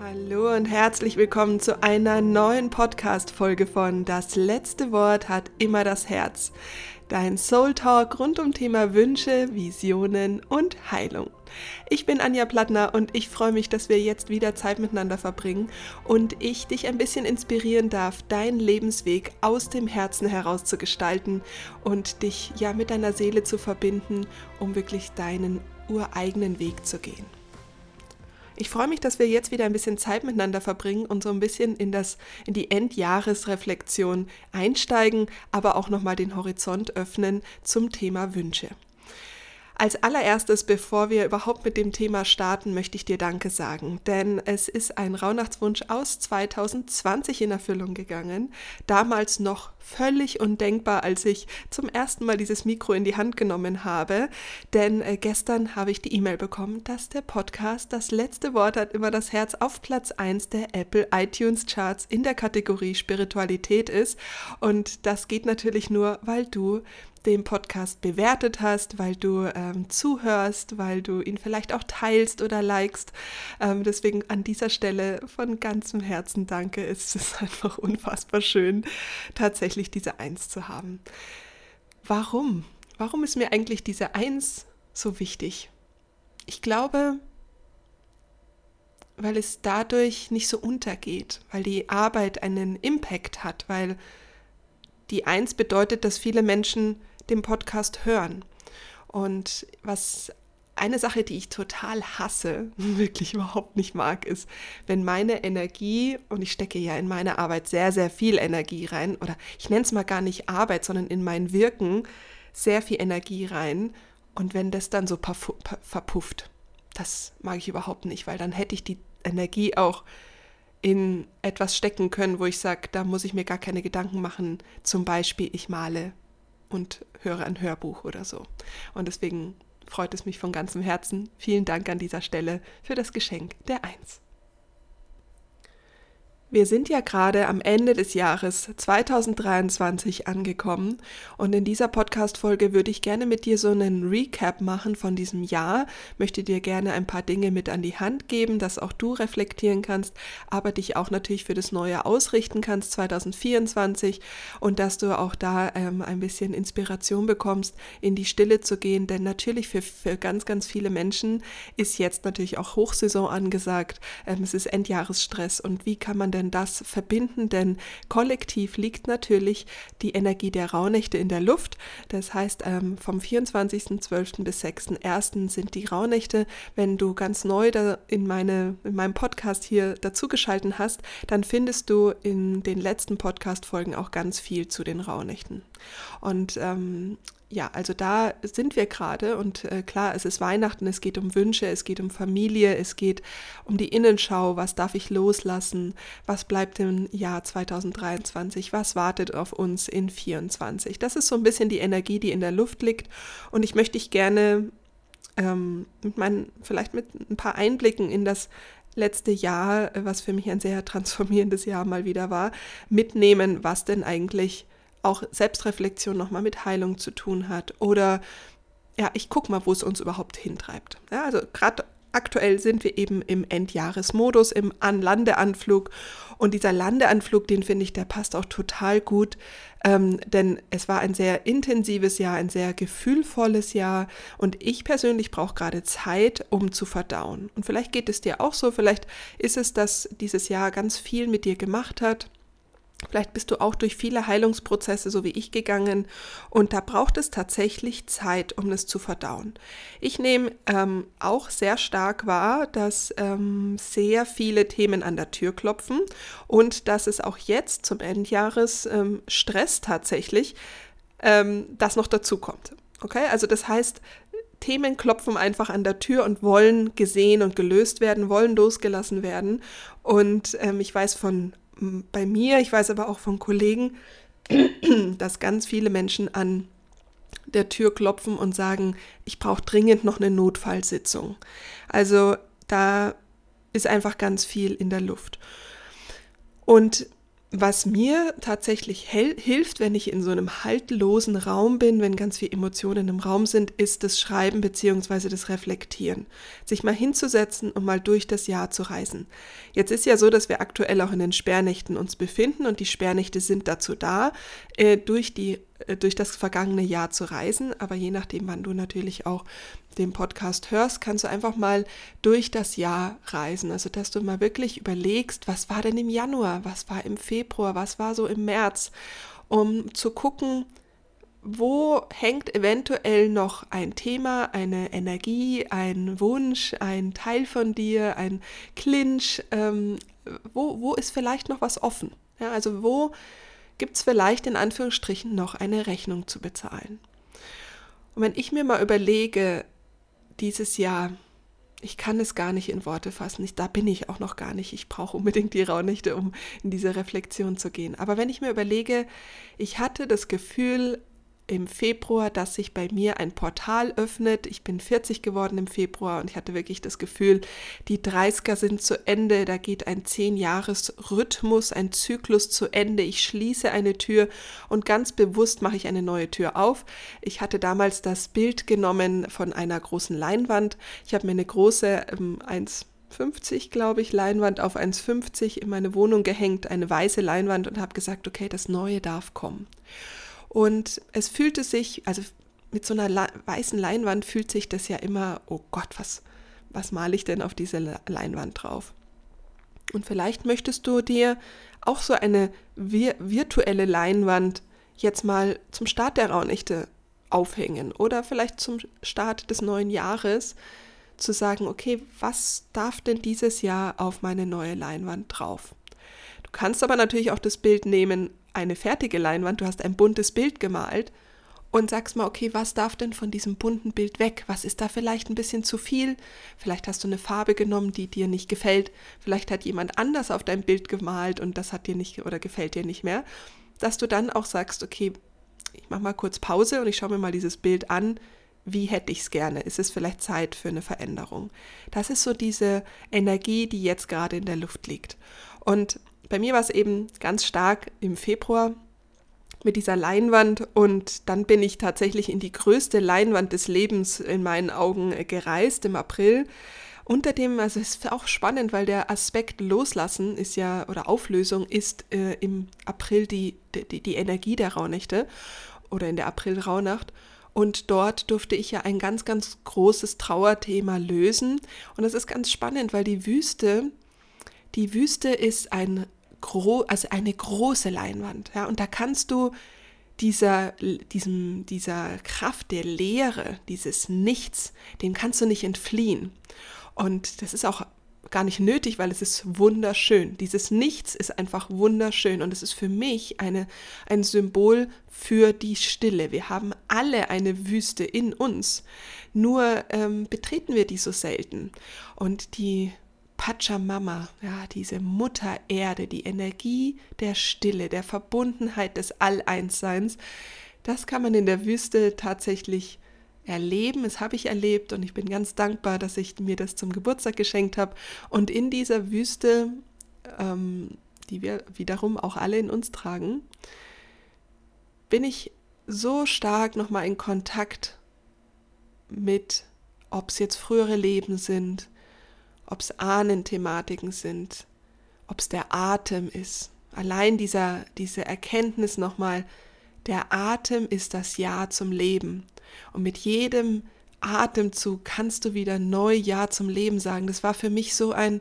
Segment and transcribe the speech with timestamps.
[0.00, 6.08] Hallo und herzlich willkommen zu einer neuen Podcast-Folge von Das letzte Wort hat immer das
[6.08, 6.52] Herz.
[7.08, 11.30] Dein Soul Talk rund um Thema Wünsche, Visionen und Heilung.
[11.90, 15.68] Ich bin Anja Plattner und ich freue mich, dass wir jetzt wieder Zeit miteinander verbringen
[16.04, 21.42] und ich dich ein bisschen inspirieren darf, deinen Lebensweg aus dem Herzen heraus zu gestalten
[21.82, 24.28] und dich ja mit deiner Seele zu verbinden,
[24.60, 27.37] um wirklich deinen ureigenen Weg zu gehen.
[28.60, 31.38] Ich freue mich, dass wir jetzt wieder ein bisschen Zeit miteinander verbringen und so ein
[31.38, 37.90] bisschen in das in die Endjahresreflexion einsteigen, aber auch noch mal den Horizont öffnen zum
[37.90, 38.68] Thema Wünsche.
[39.80, 44.42] Als allererstes, bevor wir überhaupt mit dem Thema starten, möchte ich dir Danke sagen, denn
[44.44, 48.52] es ist ein Rauhnachtswunsch aus 2020 in Erfüllung gegangen.
[48.88, 53.84] Damals noch völlig undenkbar, als ich zum ersten Mal dieses Mikro in die Hand genommen
[53.84, 54.28] habe,
[54.72, 58.92] denn äh, gestern habe ich die E-Mail bekommen, dass der Podcast Das letzte Wort hat
[58.92, 64.18] immer das Herz auf Platz 1 der Apple iTunes Charts in der Kategorie Spiritualität ist.
[64.58, 66.82] Und das geht natürlich nur, weil du
[67.28, 72.62] den Podcast bewertet hast, weil du ähm, zuhörst, weil du ihn vielleicht auch teilst oder
[72.62, 73.12] likest.
[73.60, 76.84] Ähm, deswegen an dieser Stelle von ganzem Herzen danke.
[76.84, 78.84] Es ist einfach unfassbar schön,
[79.34, 81.00] tatsächlich diese Eins zu haben.
[82.02, 82.64] Warum?
[82.96, 85.70] Warum ist mir eigentlich diese Eins so wichtig?
[86.46, 87.18] Ich glaube,
[89.18, 93.98] weil es dadurch nicht so untergeht, weil die Arbeit einen Impact hat, weil
[95.10, 96.96] die Eins bedeutet, dass viele Menschen
[97.30, 98.44] den Podcast hören.
[99.06, 100.32] Und was
[100.76, 104.48] eine Sache, die ich total hasse, wirklich überhaupt nicht mag, ist,
[104.86, 109.16] wenn meine Energie, und ich stecke ja in meine Arbeit sehr, sehr viel Energie rein,
[109.16, 112.04] oder ich nenne es mal gar nicht Arbeit, sondern in mein Wirken
[112.52, 113.94] sehr viel Energie rein,
[114.34, 116.48] und wenn das dann so verpufft,
[116.94, 120.04] das mag ich überhaupt nicht, weil dann hätte ich die Energie auch
[120.80, 124.58] in etwas stecken können, wo ich sage, da muss ich mir gar keine Gedanken machen.
[124.84, 126.12] Zum Beispiel, ich male
[126.68, 128.44] und höre ein Hörbuch oder so.
[128.94, 129.54] Und deswegen
[129.86, 131.30] freut es mich von ganzem Herzen.
[131.38, 134.20] Vielen Dank an dieser Stelle für das Geschenk der Eins.
[136.50, 140.96] Wir sind ja gerade am Ende des Jahres 2023 angekommen
[141.36, 145.42] und in dieser Podcast-Folge würde ich gerne mit dir so einen Recap machen von diesem
[145.42, 145.86] Jahr,
[146.16, 149.82] möchte dir gerne ein paar Dinge mit an die Hand geben, dass auch du reflektieren
[149.82, 150.14] kannst,
[150.48, 154.22] aber dich auch natürlich für das Neue ausrichten kannst 2024
[154.58, 159.06] und dass du auch da ähm, ein bisschen Inspiration bekommst, in die Stille zu gehen,
[159.06, 161.42] denn natürlich für, für ganz, ganz viele Menschen
[161.76, 166.37] ist jetzt natürlich auch Hochsaison angesagt, ähm, es ist Endjahresstress und wie kann man denn
[166.38, 167.48] denn das verbinden?
[167.48, 167.76] Denn
[168.08, 169.66] kollektiv liegt natürlich
[170.02, 171.76] die Energie der Rauhnächte in der Luft.
[172.08, 174.44] Das heißt, ähm, vom 24.12.
[174.44, 175.50] bis 6.1.
[175.50, 176.46] sind die Rauhnächte.
[176.74, 177.70] Wenn du ganz neu
[178.06, 183.94] in, meine, in meinem Podcast hier dazugeschalten hast, dann findest du in den letzten Podcast-Folgen
[183.94, 185.62] auch ganz viel zu den Rauhnächten.
[186.20, 187.18] Und ähm,
[187.50, 191.34] ja, also da sind wir gerade und äh, klar, es ist Weihnachten, es geht um
[191.34, 193.22] Wünsche, es geht um Familie, es geht
[193.64, 195.94] um die Innenschau, was darf ich loslassen,
[196.26, 200.98] was bleibt im Jahr 2023, was wartet auf uns in 2024.
[200.98, 203.08] Das ist so ein bisschen die Energie, die in der Luft liegt.
[203.50, 204.70] Und ich möchte dich gerne
[205.38, 208.50] ähm, mit meinen, vielleicht mit ein paar Einblicken in das
[208.94, 212.52] letzte Jahr, was für mich ein sehr transformierendes Jahr mal wieder war,
[212.90, 214.66] mitnehmen, was denn eigentlich
[215.02, 217.74] auch Selbstreflexion nochmal mit Heilung zu tun hat.
[217.78, 218.20] Oder
[218.98, 220.98] ja, ich gucke mal, wo es uns überhaupt hintreibt.
[221.10, 225.90] Ja, also gerade aktuell sind wir eben im Endjahresmodus, im An-Landeanflug.
[226.36, 229.36] Und dieser Landeanflug, den finde ich, der passt auch total gut,
[229.84, 234.08] ähm, denn es war ein sehr intensives Jahr, ein sehr gefühlvolles Jahr.
[234.36, 237.50] Und ich persönlich brauche gerade Zeit, um zu verdauen.
[237.54, 239.06] Und vielleicht geht es dir auch so, vielleicht
[239.38, 242.30] ist es, dass dieses Jahr ganz viel mit dir gemacht hat
[243.08, 246.08] Vielleicht bist du auch durch viele Heilungsprozesse, so wie ich, gegangen
[246.50, 249.54] und da braucht es tatsächlich Zeit, um es zu verdauen.
[250.00, 255.54] Ich nehme ähm, auch sehr stark wahr, dass ähm, sehr viele Themen an der Tür
[255.54, 256.00] klopfen
[256.48, 260.56] und dass es auch jetzt zum Endjahres ähm, Stress tatsächlich,
[261.22, 262.72] ähm, das noch dazu kommt.
[263.00, 264.00] Okay, also das heißt,
[264.58, 269.62] Themen klopfen einfach an der Tür und wollen gesehen und gelöst werden, wollen losgelassen werden.
[270.02, 271.52] Und ähm, ich weiß von
[272.12, 273.96] bei mir, ich weiß aber auch von Kollegen,
[275.18, 276.68] dass ganz viele Menschen an
[277.46, 281.36] der Tür klopfen und sagen, ich brauche dringend noch eine Notfallsitzung.
[281.88, 282.36] Also
[282.66, 283.14] da
[283.72, 285.38] ist einfach ganz viel in der Luft.
[286.64, 287.06] Und
[287.50, 292.52] was mir tatsächlich hilft, wenn ich in so einem haltlosen Raum bin, wenn ganz viele
[292.52, 295.30] Emotionen im Raum sind, ist das Schreiben bzw.
[295.30, 296.26] das Reflektieren.
[296.66, 299.26] Sich mal hinzusetzen und mal durch das Jahr zu reisen.
[299.72, 302.86] Jetzt ist ja so, dass wir aktuell auch in den Sperrnächten uns befinden und die
[302.86, 304.32] Sperrnächte sind dazu da,
[304.76, 305.58] äh, durch die
[306.00, 307.78] durch das vergangene Jahr zu reisen.
[307.80, 309.44] Aber je nachdem, wann du natürlich auch
[309.98, 311.84] den Podcast hörst, kannst du einfach mal
[312.22, 313.70] durch das Jahr reisen.
[313.70, 317.74] Also, dass du mal wirklich überlegst, was war denn im Januar, was war im Februar,
[317.74, 318.92] was war so im März,
[319.48, 320.66] um zu gucken,
[321.42, 328.42] wo hängt eventuell noch ein Thema, eine Energie, ein Wunsch, ein Teil von dir, ein
[328.76, 329.96] Clinch, ähm,
[330.52, 332.12] wo, wo ist vielleicht noch was offen?
[332.40, 333.12] Ja, also wo
[333.78, 336.98] gibt es vielleicht in Anführungsstrichen noch eine Rechnung zu bezahlen.
[338.14, 339.64] Und wenn ich mir mal überlege,
[340.40, 341.12] dieses Jahr,
[341.80, 344.54] ich kann es gar nicht in Worte fassen, ich, da bin ich auch noch gar
[344.54, 346.32] nicht, ich brauche unbedingt die Raunächte, um
[346.64, 347.94] in diese Reflexion zu gehen.
[347.94, 349.06] Aber wenn ich mir überlege,
[349.56, 351.00] ich hatte das Gefühl,
[351.48, 354.46] im Februar, dass sich bei mir ein Portal öffnet.
[354.46, 357.40] Ich bin 40 geworden im Februar und ich hatte wirklich das Gefühl,
[357.88, 363.02] die 30er sind zu Ende, da geht ein 10-Jahres-Rhythmus, ein Zyklus zu Ende.
[363.02, 364.28] Ich schließe eine Tür
[364.68, 366.84] und ganz bewusst mache ich eine neue Tür auf.
[367.22, 370.76] Ich hatte damals das Bild genommen von einer großen Leinwand.
[371.06, 375.94] Ich habe mir eine große ähm, 1 50, glaube ich, Leinwand auf 1,50 in meine
[375.94, 379.66] Wohnung gehängt, eine weiße Leinwand und habe gesagt, okay, das Neue darf kommen.
[380.48, 382.22] Und es fühlte sich, also
[382.70, 386.22] mit so einer weißen Leinwand fühlt sich das ja immer, oh Gott, was,
[386.70, 388.94] was male ich denn auf diese Leinwand drauf?
[389.92, 391.38] Und vielleicht möchtest du dir
[391.80, 394.62] auch so eine vir virtuelle Leinwand
[394.96, 396.88] jetzt mal zum Start der Raunichte
[397.30, 400.56] aufhängen oder vielleicht zum Start des neuen Jahres
[401.16, 405.74] zu sagen, okay, was darf denn dieses Jahr auf meine neue Leinwand drauf?
[406.42, 410.32] Du kannst aber natürlich auch das Bild nehmen, eine fertige Leinwand, du hast ein buntes
[410.32, 411.12] Bild gemalt
[411.70, 414.44] und sagst mal, okay, was darf denn von diesem bunten Bild weg?
[414.46, 416.16] Was ist da vielleicht ein bisschen zu viel?
[416.56, 418.90] Vielleicht hast du eine Farbe genommen, die dir nicht gefällt.
[419.20, 422.74] Vielleicht hat jemand anders auf dein Bild gemalt und das hat dir nicht oder gefällt
[422.74, 423.24] dir nicht mehr.
[423.80, 425.12] Dass du dann auch sagst, okay,
[425.74, 428.18] ich mache mal kurz Pause und ich schaue mir mal dieses Bild an.
[428.64, 429.60] Wie hätte ich es gerne?
[429.60, 431.50] Ist es vielleicht Zeit für eine Veränderung?
[431.90, 435.16] Das ist so diese Energie, die jetzt gerade in der Luft liegt.
[435.64, 438.74] Und bei mir war es eben ganz stark im Februar
[439.64, 444.42] mit dieser Leinwand und dann bin ich tatsächlich in die größte Leinwand des Lebens in
[444.42, 446.46] meinen Augen gereist im April.
[447.04, 451.64] Unter dem, also es ist auch spannend, weil der Aspekt Loslassen ist ja, oder Auflösung
[451.66, 455.26] ist äh, im April die, die, die Energie der Rauhnächte
[455.90, 457.14] oder in der April-Rauhnacht.
[457.54, 461.60] Und dort durfte ich ja ein ganz, ganz großes Trauerthema lösen.
[461.96, 463.90] Und das ist ganz spannend, weil die Wüste,
[464.74, 466.06] die Wüste ist ein
[466.40, 468.50] gro also eine große Leinwand.
[468.54, 469.52] Ja, und da kannst du
[470.20, 470.72] dieser,
[471.12, 476.32] diesem, dieser Kraft der Leere, dieses Nichts, dem kannst du nicht entfliehen.
[476.94, 477.86] Und das ist auch
[478.30, 480.36] gar nicht nötig, weil es ist wunderschön.
[480.36, 483.66] Dieses Nichts ist einfach wunderschön und es ist für mich eine,
[484.06, 486.32] ein Symbol für die Stille.
[486.32, 488.84] Wir haben alle eine Wüste in uns,
[489.32, 491.70] nur ähm, betreten wir die so selten.
[492.16, 492.92] Und die
[493.38, 500.18] Pachamama, ja, diese Mutter Erde, die Energie der Stille, der Verbundenheit des Alleinsseins,
[500.82, 502.98] das kann man in der Wüste tatsächlich
[503.46, 504.02] erleben.
[504.02, 507.36] Das habe ich erlebt und ich bin ganz dankbar, dass ich mir das zum Geburtstag
[507.36, 507.94] geschenkt habe.
[508.28, 509.68] Und in dieser Wüste,
[510.38, 510.98] ähm,
[511.30, 513.42] die wir wiederum auch alle in uns tragen,
[515.08, 515.52] bin ich
[515.86, 517.98] so stark nochmal in Kontakt
[519.08, 519.64] mit,
[520.10, 521.88] ob es jetzt frühere Leben sind,
[522.68, 524.66] ob es Ahnenthematiken sind,
[525.26, 526.70] ob es der Atem ist.
[526.94, 529.44] Allein dieser, diese Erkenntnis nochmal,
[530.06, 532.44] der Atem ist das Ja zum Leben.
[532.92, 533.82] Und mit jedem
[534.20, 537.26] Atemzug kannst du wieder neu Ja zum Leben sagen.
[537.26, 538.40] Das war für mich so ein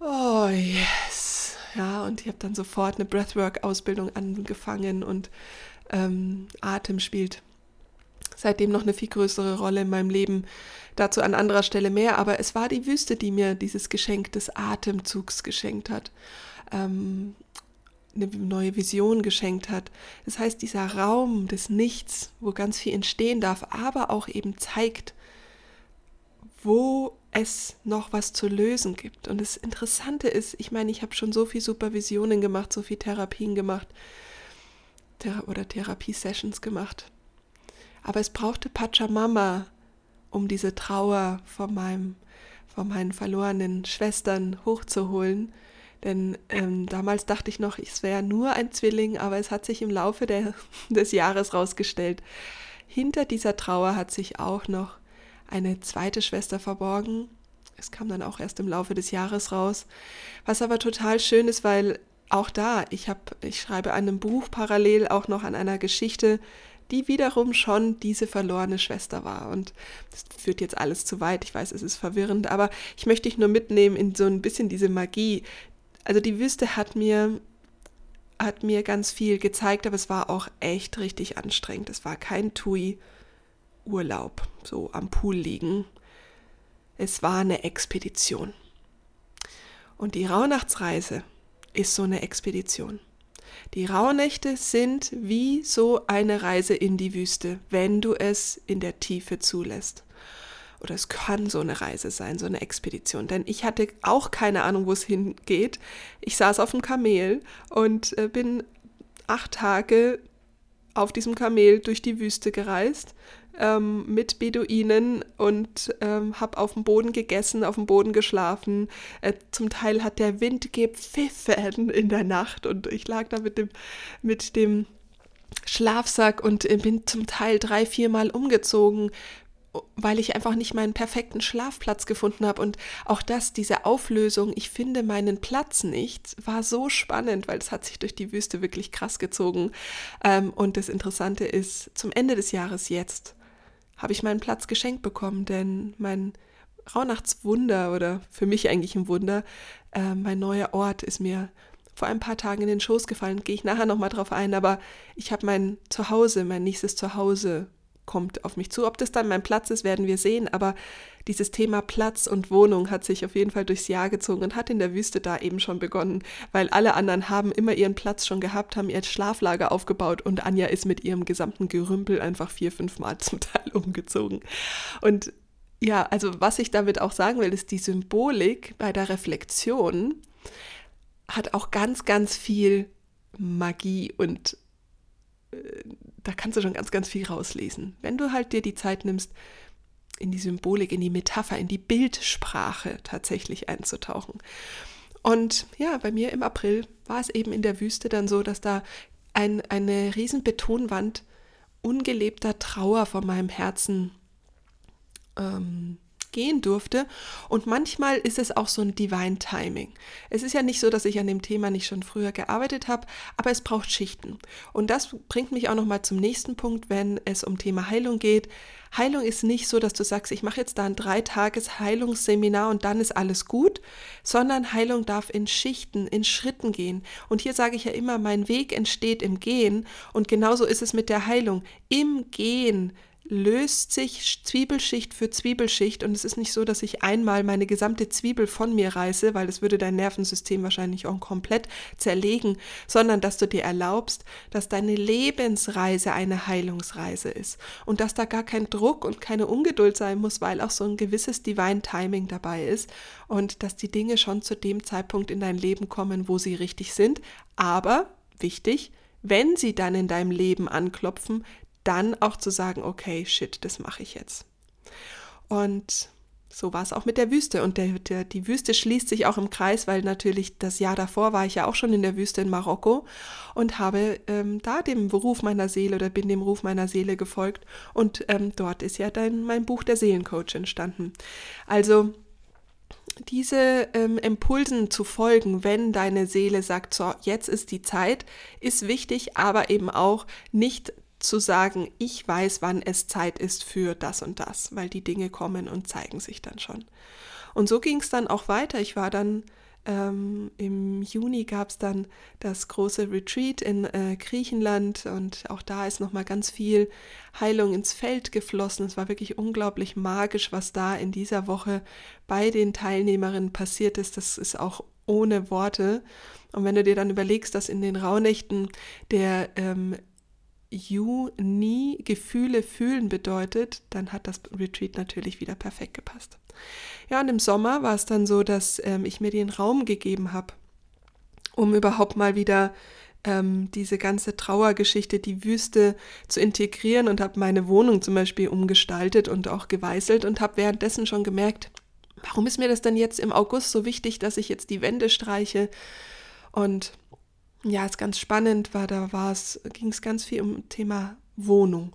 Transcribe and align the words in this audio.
Oh 0.00 0.48
yes. 0.48 1.56
Ja, 1.74 2.04
und 2.04 2.20
ich 2.20 2.28
habe 2.28 2.38
dann 2.38 2.54
sofort 2.54 2.96
eine 2.96 3.04
Breathwork-Ausbildung 3.04 4.14
angefangen 4.14 5.02
und 5.02 5.30
ähm, 5.90 6.46
Atem 6.60 7.00
spielt 7.00 7.42
seitdem 8.36 8.70
noch 8.70 8.82
eine 8.82 8.94
viel 8.94 9.08
größere 9.08 9.58
Rolle 9.58 9.82
in 9.82 9.90
meinem 9.90 10.10
Leben. 10.10 10.44
Dazu 10.96 11.22
an 11.22 11.34
anderer 11.34 11.62
Stelle 11.62 11.90
mehr, 11.90 12.18
aber 12.18 12.38
es 12.38 12.54
war 12.54 12.68
die 12.68 12.86
Wüste, 12.86 13.16
die 13.16 13.30
mir 13.30 13.54
dieses 13.54 13.88
Geschenk 13.88 14.32
des 14.32 14.54
Atemzugs 14.54 15.42
geschenkt 15.42 15.90
hat. 15.90 16.10
Ähm, 16.72 17.34
eine 18.14 18.26
neue 18.26 18.76
Vision 18.76 19.22
geschenkt 19.22 19.70
hat. 19.70 19.90
Das 20.24 20.38
heißt, 20.38 20.62
dieser 20.62 20.86
Raum 20.94 21.48
des 21.48 21.68
Nichts, 21.68 22.30
wo 22.40 22.52
ganz 22.52 22.78
viel 22.78 22.94
entstehen 22.94 23.40
darf, 23.40 23.66
aber 23.70 24.10
auch 24.10 24.28
eben 24.28 24.56
zeigt, 24.58 25.14
wo 26.62 27.16
es 27.32 27.76
noch 27.84 28.12
was 28.12 28.32
zu 28.32 28.46
lösen 28.46 28.94
gibt. 28.94 29.28
Und 29.28 29.40
das 29.40 29.56
Interessante 29.56 30.28
ist, 30.28 30.54
ich 30.58 30.70
meine, 30.70 30.90
ich 30.90 31.02
habe 31.02 31.14
schon 31.14 31.32
so 31.32 31.44
viel 31.44 31.60
Supervisionen 31.60 32.40
gemacht, 32.40 32.72
so 32.72 32.82
viel 32.82 32.96
Therapien 32.96 33.54
gemacht 33.54 33.88
oder 35.46 35.66
Therapiesessions 35.66 36.60
gemacht. 36.60 37.10
Aber 38.04 38.20
es 38.20 38.30
brauchte 38.30 38.68
Pachamama, 38.68 39.66
um 40.30 40.46
diese 40.46 40.74
Trauer 40.74 41.40
von, 41.46 41.74
meinem, 41.74 42.16
von 42.72 42.86
meinen 42.86 43.12
verlorenen 43.12 43.84
Schwestern 43.86 44.58
hochzuholen. 44.64 45.52
Denn 46.04 46.36
ähm, 46.50 46.86
damals 46.86 47.24
dachte 47.24 47.48
ich 47.48 47.58
noch, 47.58 47.78
es 47.78 48.02
wäre 48.02 48.22
nur 48.22 48.52
ein 48.52 48.70
Zwilling, 48.70 49.16
aber 49.16 49.38
es 49.38 49.50
hat 49.50 49.64
sich 49.64 49.80
im 49.80 49.90
Laufe 49.90 50.26
der, 50.26 50.54
des 50.90 51.12
Jahres 51.12 51.54
rausgestellt. 51.54 52.22
Hinter 52.86 53.24
dieser 53.24 53.56
Trauer 53.56 53.96
hat 53.96 54.10
sich 54.10 54.38
auch 54.38 54.68
noch 54.68 54.98
eine 55.48 55.80
zweite 55.80 56.20
Schwester 56.20 56.60
verborgen. 56.60 57.28
Es 57.78 57.90
kam 57.90 58.08
dann 58.08 58.22
auch 58.22 58.38
erst 58.38 58.60
im 58.60 58.68
Laufe 58.68 58.94
des 58.94 59.10
Jahres 59.10 59.50
raus. 59.50 59.86
Was 60.44 60.60
aber 60.60 60.78
total 60.78 61.18
schön 61.20 61.48
ist, 61.48 61.64
weil 61.64 61.98
auch 62.28 62.50
da, 62.50 62.84
ich, 62.90 63.08
hab, 63.08 63.36
ich 63.42 63.60
schreibe 63.60 63.92
an 63.92 64.08
einem 64.08 64.18
Buch 64.18 64.50
parallel 64.50 65.08
auch 65.08 65.28
noch 65.28 65.42
an 65.42 65.54
einer 65.54 65.78
Geschichte, 65.78 66.38
die 66.90 67.08
wiederum 67.08 67.54
schon 67.54 67.98
diese 68.00 68.26
verlorene 68.26 68.78
Schwester 68.78 69.24
war. 69.24 69.48
Und 69.48 69.72
das 70.10 70.24
führt 70.36 70.60
jetzt 70.60 70.78
alles 70.78 71.04
zu 71.04 71.20
weit. 71.20 71.44
Ich 71.44 71.54
weiß, 71.54 71.72
es 71.72 71.82
ist 71.82 71.96
verwirrend, 71.96 72.50
aber 72.50 72.70
ich 72.96 73.06
möchte 73.06 73.28
dich 73.28 73.38
nur 73.38 73.48
mitnehmen 73.48 73.96
in 73.96 74.14
so 74.14 74.24
ein 74.24 74.42
bisschen 74.42 74.68
diese 74.68 74.88
Magie. 74.88 75.42
Also 76.04 76.20
die 76.20 76.38
Wüste 76.38 76.76
hat 76.76 76.96
mir 76.96 77.40
hat 78.38 78.62
mir 78.62 78.82
ganz 78.82 79.12
viel 79.12 79.38
gezeigt, 79.38 79.86
aber 79.86 79.94
es 79.94 80.10
war 80.10 80.28
auch 80.28 80.48
echt 80.60 80.98
richtig 80.98 81.38
anstrengend. 81.38 81.88
Es 81.88 82.04
war 82.04 82.16
kein 82.16 82.52
Tui 82.52 82.98
Urlaub, 83.84 84.42
so 84.64 84.90
am 84.92 85.08
Pool 85.08 85.36
liegen. 85.36 85.84
Es 86.98 87.22
war 87.22 87.38
eine 87.38 87.64
Expedition. 87.64 88.52
Und 89.96 90.14
die 90.14 90.26
Rauhnachtsreise 90.26 91.22
ist 91.72 91.94
so 91.94 92.02
eine 92.02 92.22
Expedition. 92.22 93.00
Die 93.74 93.86
Rauhnächte 93.86 94.56
sind 94.56 95.10
wie 95.12 95.62
so 95.62 96.06
eine 96.06 96.42
Reise 96.42 96.74
in 96.74 96.96
die 96.96 97.14
Wüste, 97.14 97.58
wenn 97.70 98.00
du 98.00 98.14
es 98.14 98.60
in 98.66 98.80
der 98.80 99.00
Tiefe 99.00 99.38
zulässt. 99.38 100.04
Oder 100.80 100.94
es 100.94 101.08
kann 101.08 101.48
so 101.48 101.60
eine 101.60 101.80
Reise 101.80 102.10
sein, 102.10 102.38
so 102.38 102.46
eine 102.46 102.60
Expedition. 102.60 103.26
Denn 103.26 103.44
ich 103.46 103.64
hatte 103.64 103.88
auch 104.02 104.30
keine 104.30 104.62
Ahnung, 104.64 104.86
wo 104.86 104.92
es 104.92 105.02
hingeht. 105.02 105.78
Ich 106.20 106.36
saß 106.36 106.60
auf 106.60 106.72
dem 106.72 106.82
Kamel 106.82 107.40
und 107.70 108.16
äh, 108.18 108.28
bin 108.28 108.62
acht 109.26 109.52
Tage 109.52 110.18
auf 110.92 111.12
diesem 111.12 111.34
Kamel 111.34 111.80
durch 111.80 112.02
die 112.02 112.20
Wüste 112.20 112.52
gereist 112.52 113.14
ähm, 113.58 114.04
mit 114.06 114.38
Beduinen 114.38 115.24
und 115.36 115.94
ähm, 116.00 116.40
habe 116.40 116.58
auf 116.58 116.74
dem 116.74 116.84
Boden 116.84 117.12
gegessen, 117.12 117.64
auf 117.64 117.76
dem 117.76 117.86
Boden 117.86 118.12
geschlafen. 118.12 118.88
Äh, 119.20 119.34
zum 119.50 119.70
Teil 119.70 120.02
hat 120.02 120.18
der 120.18 120.40
Wind 120.40 120.72
gepfiffen 120.72 121.90
in 121.90 122.08
der 122.08 122.24
Nacht 122.24 122.66
und 122.66 122.86
ich 122.86 123.06
lag 123.08 123.28
da 123.28 123.40
mit 123.40 123.58
dem, 123.58 123.68
mit 124.22 124.56
dem 124.56 124.86
Schlafsack 125.66 126.42
und 126.42 126.68
äh, 126.68 126.76
bin 126.76 127.06
zum 127.06 127.26
Teil 127.26 127.58
drei, 127.58 127.86
viermal 127.86 128.30
umgezogen, 128.30 129.10
weil 129.96 130.18
ich 130.18 130.34
einfach 130.34 130.54
nicht 130.54 130.74
meinen 130.74 130.92
perfekten 130.92 131.40
Schlafplatz 131.40 132.06
gefunden 132.06 132.46
habe. 132.46 132.62
Und 132.62 132.76
auch 133.04 133.22
das, 133.22 133.52
diese 133.52 133.84
Auflösung, 133.84 134.52
ich 134.54 134.70
finde 134.70 135.02
meinen 135.02 135.40
Platz 135.40 135.84
nicht, 135.84 136.36
war 136.44 136.62
so 136.62 136.88
spannend, 136.88 137.48
weil 137.48 137.58
es 137.58 137.72
hat 137.72 137.84
sich 137.84 137.98
durch 137.98 138.14
die 138.14 138.32
Wüste 138.32 138.62
wirklich 138.62 138.92
krass 138.92 139.18
gezogen. 139.18 139.72
Ähm, 140.22 140.50
und 140.50 140.76
das 140.76 140.88
Interessante 140.88 141.44
ist, 141.44 141.90
zum 141.94 142.12
Ende 142.12 142.36
des 142.36 142.52
Jahres 142.52 142.88
jetzt 142.88 143.34
habe 143.96 144.12
ich 144.12 144.22
meinen 144.22 144.40
Platz 144.40 144.66
geschenkt 144.66 145.02
bekommen, 145.02 145.44
denn 145.44 145.94
mein 145.98 146.32
Rauhnachtswunder 146.94 147.92
oder 147.92 148.20
für 148.30 148.46
mich 148.46 148.68
eigentlich 148.68 148.94
ein 148.94 149.08
Wunder, 149.08 149.44
äh, 149.92 150.14
mein 150.14 150.38
neuer 150.38 150.70
Ort 150.72 151.02
ist 151.02 151.20
mir 151.20 151.48
vor 151.94 152.08
ein 152.08 152.20
paar 152.20 152.36
Tagen 152.36 152.62
in 152.62 152.68
den 152.68 152.80
Schoß 152.80 153.06
gefallen, 153.06 153.44
gehe 153.44 153.54
ich 153.54 153.64
nachher 153.64 153.86
nochmal 153.86 154.08
drauf 154.08 154.32
ein, 154.32 154.52
aber 154.52 154.78
ich 155.14 155.32
habe 155.32 155.46
mein 155.46 155.78
Zuhause, 155.88 156.44
mein 156.44 156.64
nächstes 156.64 156.96
Zuhause 156.96 157.68
kommt 158.06 158.44
auf 158.44 158.56
mich 158.56 158.70
zu. 158.70 158.86
Ob 158.86 158.98
das 158.98 159.12
dann 159.12 159.28
mein 159.28 159.42
Platz 159.42 159.70
ist, 159.70 159.84
werden 159.84 160.06
wir 160.06 160.18
sehen. 160.18 160.48
Aber 160.48 160.74
dieses 161.26 161.50
Thema 161.50 161.80
Platz 161.80 162.26
und 162.26 162.50
Wohnung 162.50 162.90
hat 162.90 163.04
sich 163.04 163.24
auf 163.24 163.34
jeden 163.34 163.50
Fall 163.50 163.64
durchs 163.64 163.88
Jahr 163.88 164.10
gezogen 164.10 164.42
und 164.42 164.56
hat 164.56 164.70
in 164.70 164.78
der 164.78 164.92
Wüste 164.92 165.20
da 165.20 165.38
eben 165.38 165.60
schon 165.60 165.78
begonnen, 165.78 166.22
weil 166.52 166.68
alle 166.68 166.94
anderen 166.94 167.28
haben 167.28 167.52
immer 167.52 167.74
ihren 167.74 167.94
Platz 167.94 168.26
schon 168.26 168.40
gehabt, 168.40 168.76
haben 168.76 168.90
ihr 168.90 169.02
Schlaflager 169.02 169.72
aufgebaut 169.72 170.22
und 170.22 170.44
Anja 170.44 170.66
ist 170.66 170.84
mit 170.84 171.04
ihrem 171.04 171.24
gesamten 171.24 171.68
Gerümpel 171.68 172.20
einfach 172.20 172.50
vier, 172.50 172.72
fünf 172.72 172.98
Mal 172.98 173.18
zum 173.18 173.40
Teil 173.40 173.70
umgezogen. 173.72 174.40
Und 175.00 175.32
ja, 175.80 176.04
also 176.04 176.40
was 176.40 176.58
ich 176.58 176.70
damit 176.70 177.00
auch 177.00 177.12
sagen 177.12 177.40
will, 177.40 177.52
ist 177.52 177.70
die 177.70 177.78
Symbolik 177.78 178.74
bei 178.78 178.92
der 178.92 179.08
Reflexion 179.08 180.14
hat 181.28 181.54
auch 181.54 181.70
ganz, 181.70 182.04
ganz 182.04 182.36
viel 182.36 182.90
Magie 183.38 184.12
und 184.16 184.56
äh, 185.52 185.82
da 186.22 186.32
kannst 186.32 186.56
du 186.56 186.62
schon 186.62 186.72
ganz, 186.72 186.90
ganz 186.90 187.08
viel 187.08 187.26
rauslesen. 187.26 187.96
Wenn 188.02 188.18
du 188.18 188.32
halt 188.32 188.52
dir 188.52 188.62
die 188.62 188.74
Zeit 188.74 189.04
nimmst, 189.04 189.32
in 190.18 190.30
die 190.30 190.38
Symbolik, 190.38 190.92
in 190.92 191.00
die 191.00 191.10
Metapher, 191.10 191.58
in 191.58 191.68
die 191.68 191.78
Bildsprache 191.78 192.98
tatsächlich 193.02 193.68
einzutauchen. 193.68 194.40
Und 195.22 195.66
ja, 195.78 195.96
bei 195.98 196.12
mir 196.12 196.32
im 196.32 196.42
April 196.42 196.86
war 197.06 197.20
es 197.20 197.30
eben 197.30 197.52
in 197.52 197.62
der 197.62 197.80
Wüste 197.80 198.08
dann 198.08 198.28
so, 198.28 198.42
dass 198.42 198.60
da 198.60 198.82
ein, 199.32 199.62
eine 199.70 200.14
riesen 200.16 200.42
Betonwand 200.42 201.24
ungelebter 201.82 202.58
Trauer 202.58 203.06
vor 203.06 203.24
meinem 203.24 203.48
Herzen 203.48 204.12
ähm, 205.36 205.98
gehen 206.34 206.60
durfte. 206.60 207.06
Und 207.48 207.66
manchmal 207.66 208.18
ist 208.18 208.38
es 208.38 208.54
auch 208.54 208.68
so 208.68 208.82
ein 208.82 208.94
Divine 208.94 209.38
Timing. 209.38 209.94
Es 210.28 210.42
ist 210.42 210.52
ja 210.52 210.62
nicht 210.62 210.80
so, 210.80 210.90
dass 210.90 211.06
ich 211.06 211.18
an 211.18 211.26
dem 211.26 211.40
Thema 211.40 211.70
nicht 211.70 211.86
schon 211.86 212.02
früher 212.02 212.32
gearbeitet 212.32 212.88
habe, 212.88 213.06
aber 213.38 213.50
es 213.50 213.62
braucht 213.62 213.90
Schichten. 213.90 214.38
Und 214.74 214.90
das 214.90 215.16
bringt 215.28 215.52
mich 215.52 215.70
auch 215.70 215.74
nochmal 215.74 216.02
zum 216.02 216.18
nächsten 216.18 216.56
Punkt, 216.56 216.90
wenn 216.90 217.18
es 217.24 217.42
um 217.42 217.56
Thema 217.56 217.88
Heilung 217.88 218.18
geht. 218.18 218.48
Heilung 218.96 219.24
ist 219.24 219.42
nicht 219.42 219.66
so, 219.66 219.80
dass 219.80 219.92
du 219.92 220.04
sagst, 220.04 220.30
ich 220.30 220.42
mache 220.42 220.60
jetzt 220.60 220.78
da 220.78 220.84
ein 220.84 220.94
dreitages 220.94 221.80
Heilungsseminar 221.80 222.70
und 222.70 222.84
dann 222.84 223.00
ist 223.00 223.16
alles 223.16 223.46
gut, 223.46 223.80
sondern 224.22 224.72
Heilung 224.72 225.04
darf 225.04 225.30
in 225.30 225.46
Schichten, 225.46 226.06
in 226.06 226.22
Schritten 226.22 226.70
gehen. 226.70 227.02
Und 227.28 227.40
hier 227.40 227.54
sage 227.54 227.74
ich 227.74 227.84
ja 227.84 227.92
immer, 227.92 228.18
mein 228.18 228.48
Weg 228.48 228.72
entsteht 228.72 229.22
im 229.22 229.40
Gehen 229.40 229.86
und 230.12 230.28
genauso 230.28 230.64
ist 230.64 230.82
es 230.82 230.92
mit 230.92 231.08
der 231.08 231.26
Heilung. 231.26 231.64
Im 231.88 232.30
Gehen 232.30 232.92
löst 233.26 233.92
sich 233.92 234.40
Zwiebelschicht 234.44 235.14
für 235.14 235.30
Zwiebelschicht 235.30 236.04
und 236.04 236.12
es 236.12 236.26
ist 236.26 236.36
nicht 236.36 236.52
so, 236.52 236.64
dass 236.64 236.82
ich 236.82 237.02
einmal 237.02 237.42
meine 237.42 237.64
gesamte 237.64 238.10
Zwiebel 238.10 238.46
von 238.46 238.74
mir 238.74 238.94
reiße, 238.94 239.32
weil 239.32 239.46
das 239.46 239.62
würde 239.62 239.78
dein 239.78 239.96
Nervensystem 239.96 240.62
wahrscheinlich 240.62 241.06
auch 241.06 241.18
komplett 241.20 241.66
zerlegen, 241.96 242.58
sondern 242.86 243.22
dass 243.22 243.38
du 243.38 243.48
dir 243.48 243.62
erlaubst, 243.62 244.24
dass 244.50 244.68
deine 244.68 244.94
Lebensreise 244.94 246.12
eine 246.12 246.46
Heilungsreise 246.46 247.30
ist 247.30 247.58
und 247.86 248.00
dass 248.00 248.12
da 248.12 248.26
gar 248.26 248.42
kein 248.42 248.68
Druck 248.68 249.06
und 249.06 249.22
keine 249.22 249.46
Ungeduld 249.46 249.96
sein 249.96 250.18
muss, 250.18 250.42
weil 250.42 250.60
auch 250.60 250.70
so 250.70 250.84
ein 250.84 250.98
gewisses 250.98 251.42
Divine 251.42 251.80
Timing 251.80 252.28
dabei 252.28 252.66
ist 252.66 252.92
und 253.26 253.62
dass 253.62 253.74
die 253.76 253.90
Dinge 253.90 254.18
schon 254.18 254.42
zu 254.42 254.54
dem 254.54 254.84
Zeitpunkt 254.84 255.30
in 255.30 255.40
dein 255.40 255.56
Leben 255.56 255.88
kommen, 255.88 256.28
wo 256.28 256.36
sie 256.36 256.54
richtig 256.54 256.92
sind, 256.92 257.22
aber 257.56 258.10
wichtig, 258.38 258.92
wenn 259.22 259.56
sie 259.56 259.74
dann 259.74 259.94
in 259.94 260.06
deinem 260.06 260.30
Leben 260.30 260.68
anklopfen, 260.68 261.44
dann 261.84 262.14
auch 262.20 262.36
zu 262.36 262.50
sagen, 262.50 262.82
okay, 262.82 263.24
shit, 263.26 263.64
das 263.64 263.78
mache 263.78 264.02
ich 264.02 264.14
jetzt. 264.14 264.46
Und 265.48 266.08
so 266.54 266.72
war 266.72 266.82
es 266.82 266.92
auch 266.92 267.04
mit 267.04 267.18
der 267.18 267.30
Wüste. 267.30 267.62
Und 267.62 267.78
der, 267.78 267.98
der, 267.98 268.24
die 268.24 268.46
Wüste 268.46 268.74
schließt 268.74 269.08
sich 269.08 269.26
auch 269.26 269.38
im 269.38 269.50
Kreis, 269.50 269.86
weil 269.86 270.02
natürlich 270.02 270.56
das 270.58 270.78
Jahr 270.78 270.94
davor 270.94 271.32
war 271.32 271.44
ich 271.46 271.56
ja 271.56 271.66
auch 271.66 271.74
schon 271.74 271.92
in 271.92 272.02
der 272.02 272.16
Wüste 272.16 272.40
in 272.40 272.50
Marokko 272.50 273.04
und 273.54 273.78
habe 273.78 274.20
ähm, 274.28 274.62
da 274.62 274.80
dem 274.80 275.08
Ruf 275.10 275.42
meiner 275.42 275.68
Seele 275.68 275.96
oder 275.96 276.10
bin 276.10 276.28
dem 276.28 276.42
Ruf 276.42 276.62
meiner 276.62 276.86
Seele 276.86 277.16
gefolgt. 277.16 277.66
Und 277.92 278.24
ähm, 278.28 278.52
dort 278.54 278.82
ist 278.82 278.98
ja 278.98 279.10
dein, 279.10 279.42
mein 279.42 279.64
Buch 279.64 279.82
der 279.82 279.96
Seelencoach 279.96 280.54
entstanden. 280.54 281.12
Also 281.66 282.14
diese 283.28 283.88
ähm, 283.94 284.18
Impulsen 284.18 284.90
zu 284.90 285.04
folgen, 285.04 285.64
wenn 285.64 285.92
deine 285.92 286.26
Seele 286.26 286.62
sagt, 286.62 286.94
so, 286.94 287.14
jetzt 287.22 287.48
ist 287.48 287.70
die 287.70 287.82
Zeit, 287.82 288.26
ist 288.60 288.86
wichtig, 288.86 289.36
aber 289.36 289.70
eben 289.70 289.90
auch 289.90 290.26
nicht 290.52 290.92
zu 291.24 291.38
sagen, 291.38 291.90
ich 291.98 292.26
weiß, 292.26 292.62
wann 292.62 292.82
es 292.82 293.06
Zeit 293.06 293.38
ist 293.38 293.64
für 293.64 293.94
das 293.94 294.22
und 294.22 294.40
das, 294.40 294.74
weil 294.74 294.88
die 294.88 295.04
Dinge 295.04 295.30
kommen 295.30 295.68
und 295.68 295.88
zeigen 295.88 296.20
sich 296.20 296.42
dann 296.42 296.58
schon. 296.58 296.84
Und 297.54 297.68
so 297.68 297.80
ging 297.80 298.00
es 298.00 298.10
dann 298.10 298.26
auch 298.26 298.48
weiter. 298.48 298.80
Ich 298.80 298.96
war 298.96 299.10
dann 299.10 299.44
ähm, 299.86 300.50
im 300.56 301.02
Juni 301.02 301.44
gab 301.44 301.68
es 301.68 301.78
dann 301.78 302.06
das 302.40 302.68
große 302.68 303.10
Retreat 303.10 303.60
in 303.60 303.84
äh, 303.84 304.16
Griechenland 304.18 305.04
und 305.06 305.44
auch 305.50 305.60
da 305.60 305.86
ist 305.86 306.00
nochmal 306.00 306.24
ganz 306.24 306.50
viel 306.50 306.88
Heilung 307.38 307.74
ins 307.74 307.92
Feld 307.92 308.32
geflossen. 308.32 308.86
Es 308.86 308.96
war 308.96 309.08
wirklich 309.08 309.36
unglaublich 309.36 309.94
magisch, 309.94 310.52
was 310.52 310.72
da 310.72 310.96
in 310.96 311.12
dieser 311.12 311.46
Woche 311.46 311.82
bei 312.26 312.50
den 312.50 312.72
Teilnehmerinnen 312.72 313.52
passiert 313.52 313.98
ist. 313.98 314.16
Das 314.16 314.38
ist 314.38 314.58
auch 314.58 314.84
ohne 315.06 315.50
Worte. 315.50 316.02
Und 316.52 316.64
wenn 316.64 316.76
du 316.76 316.82
dir 316.82 316.94
dann 316.94 317.10
überlegst, 317.10 317.54
dass 317.54 317.68
in 317.68 317.82
den 317.82 317.96
Rauhnächten 317.96 318.68
der 319.10 319.50
ähm, 319.56 319.96
Nie 321.40 321.98
Gefühle 322.04 322.62
fühlen 322.62 323.08
bedeutet, 323.08 323.82
dann 323.90 324.12
hat 324.12 324.26
das 324.26 324.40
Retreat 324.56 324.96
natürlich 324.96 325.40
wieder 325.40 325.54
perfekt 325.54 325.94
gepasst. 325.94 326.38
Ja, 327.10 327.20
und 327.20 327.28
im 327.28 327.38
Sommer 327.38 327.82
war 327.82 327.94
es 327.94 328.06
dann 328.06 328.26
so, 328.26 328.42
dass 328.42 328.80
ähm, 328.84 329.04
ich 329.04 329.20
mir 329.20 329.30
den 329.30 329.50
Raum 329.50 329.84
gegeben 329.84 330.32
habe, 330.32 330.54
um 331.54 331.74
überhaupt 331.74 332.16
mal 332.16 332.34
wieder 332.34 332.74
ähm, 333.24 333.70
diese 333.72 333.98
ganze 333.98 334.36
Trauergeschichte, 334.36 335.18
die 335.18 335.44
Wüste 335.44 335.96
zu 336.28 336.40
integrieren 336.40 337.08
und 337.08 337.20
habe 337.20 337.40
meine 337.40 337.66
Wohnung 337.68 338.02
zum 338.02 338.14
Beispiel 338.14 338.48
umgestaltet 338.48 339.28
und 339.28 339.48
auch 339.48 339.68
geweißelt 339.68 340.24
und 340.24 340.40
habe 340.40 340.56
währenddessen 340.56 341.06
schon 341.06 341.24
gemerkt, 341.24 341.70
warum 342.22 342.46
ist 342.46 342.58
mir 342.58 342.68
das 342.68 342.82
denn 342.82 342.96
jetzt 342.96 343.18
im 343.18 343.32
August 343.32 343.70
so 343.70 343.84
wichtig, 343.84 344.18
dass 344.18 344.36
ich 344.36 344.48
jetzt 344.48 344.70
die 344.70 344.80
Wände 344.80 345.08
streiche? 345.08 345.70
Und 346.52 346.92
ja, 347.64 347.84
ist 347.84 347.98
ganz 347.98 348.18
spannend, 348.18 348.74
weil 348.74 348.86
da 348.86 349.12
war 349.12 349.32
es, 349.32 349.60
ging 349.72 349.88
es 349.88 350.02
ganz 350.02 350.24
viel 350.24 350.42
um 350.42 350.68
Thema 350.68 351.16
Wohnung. 351.36 351.94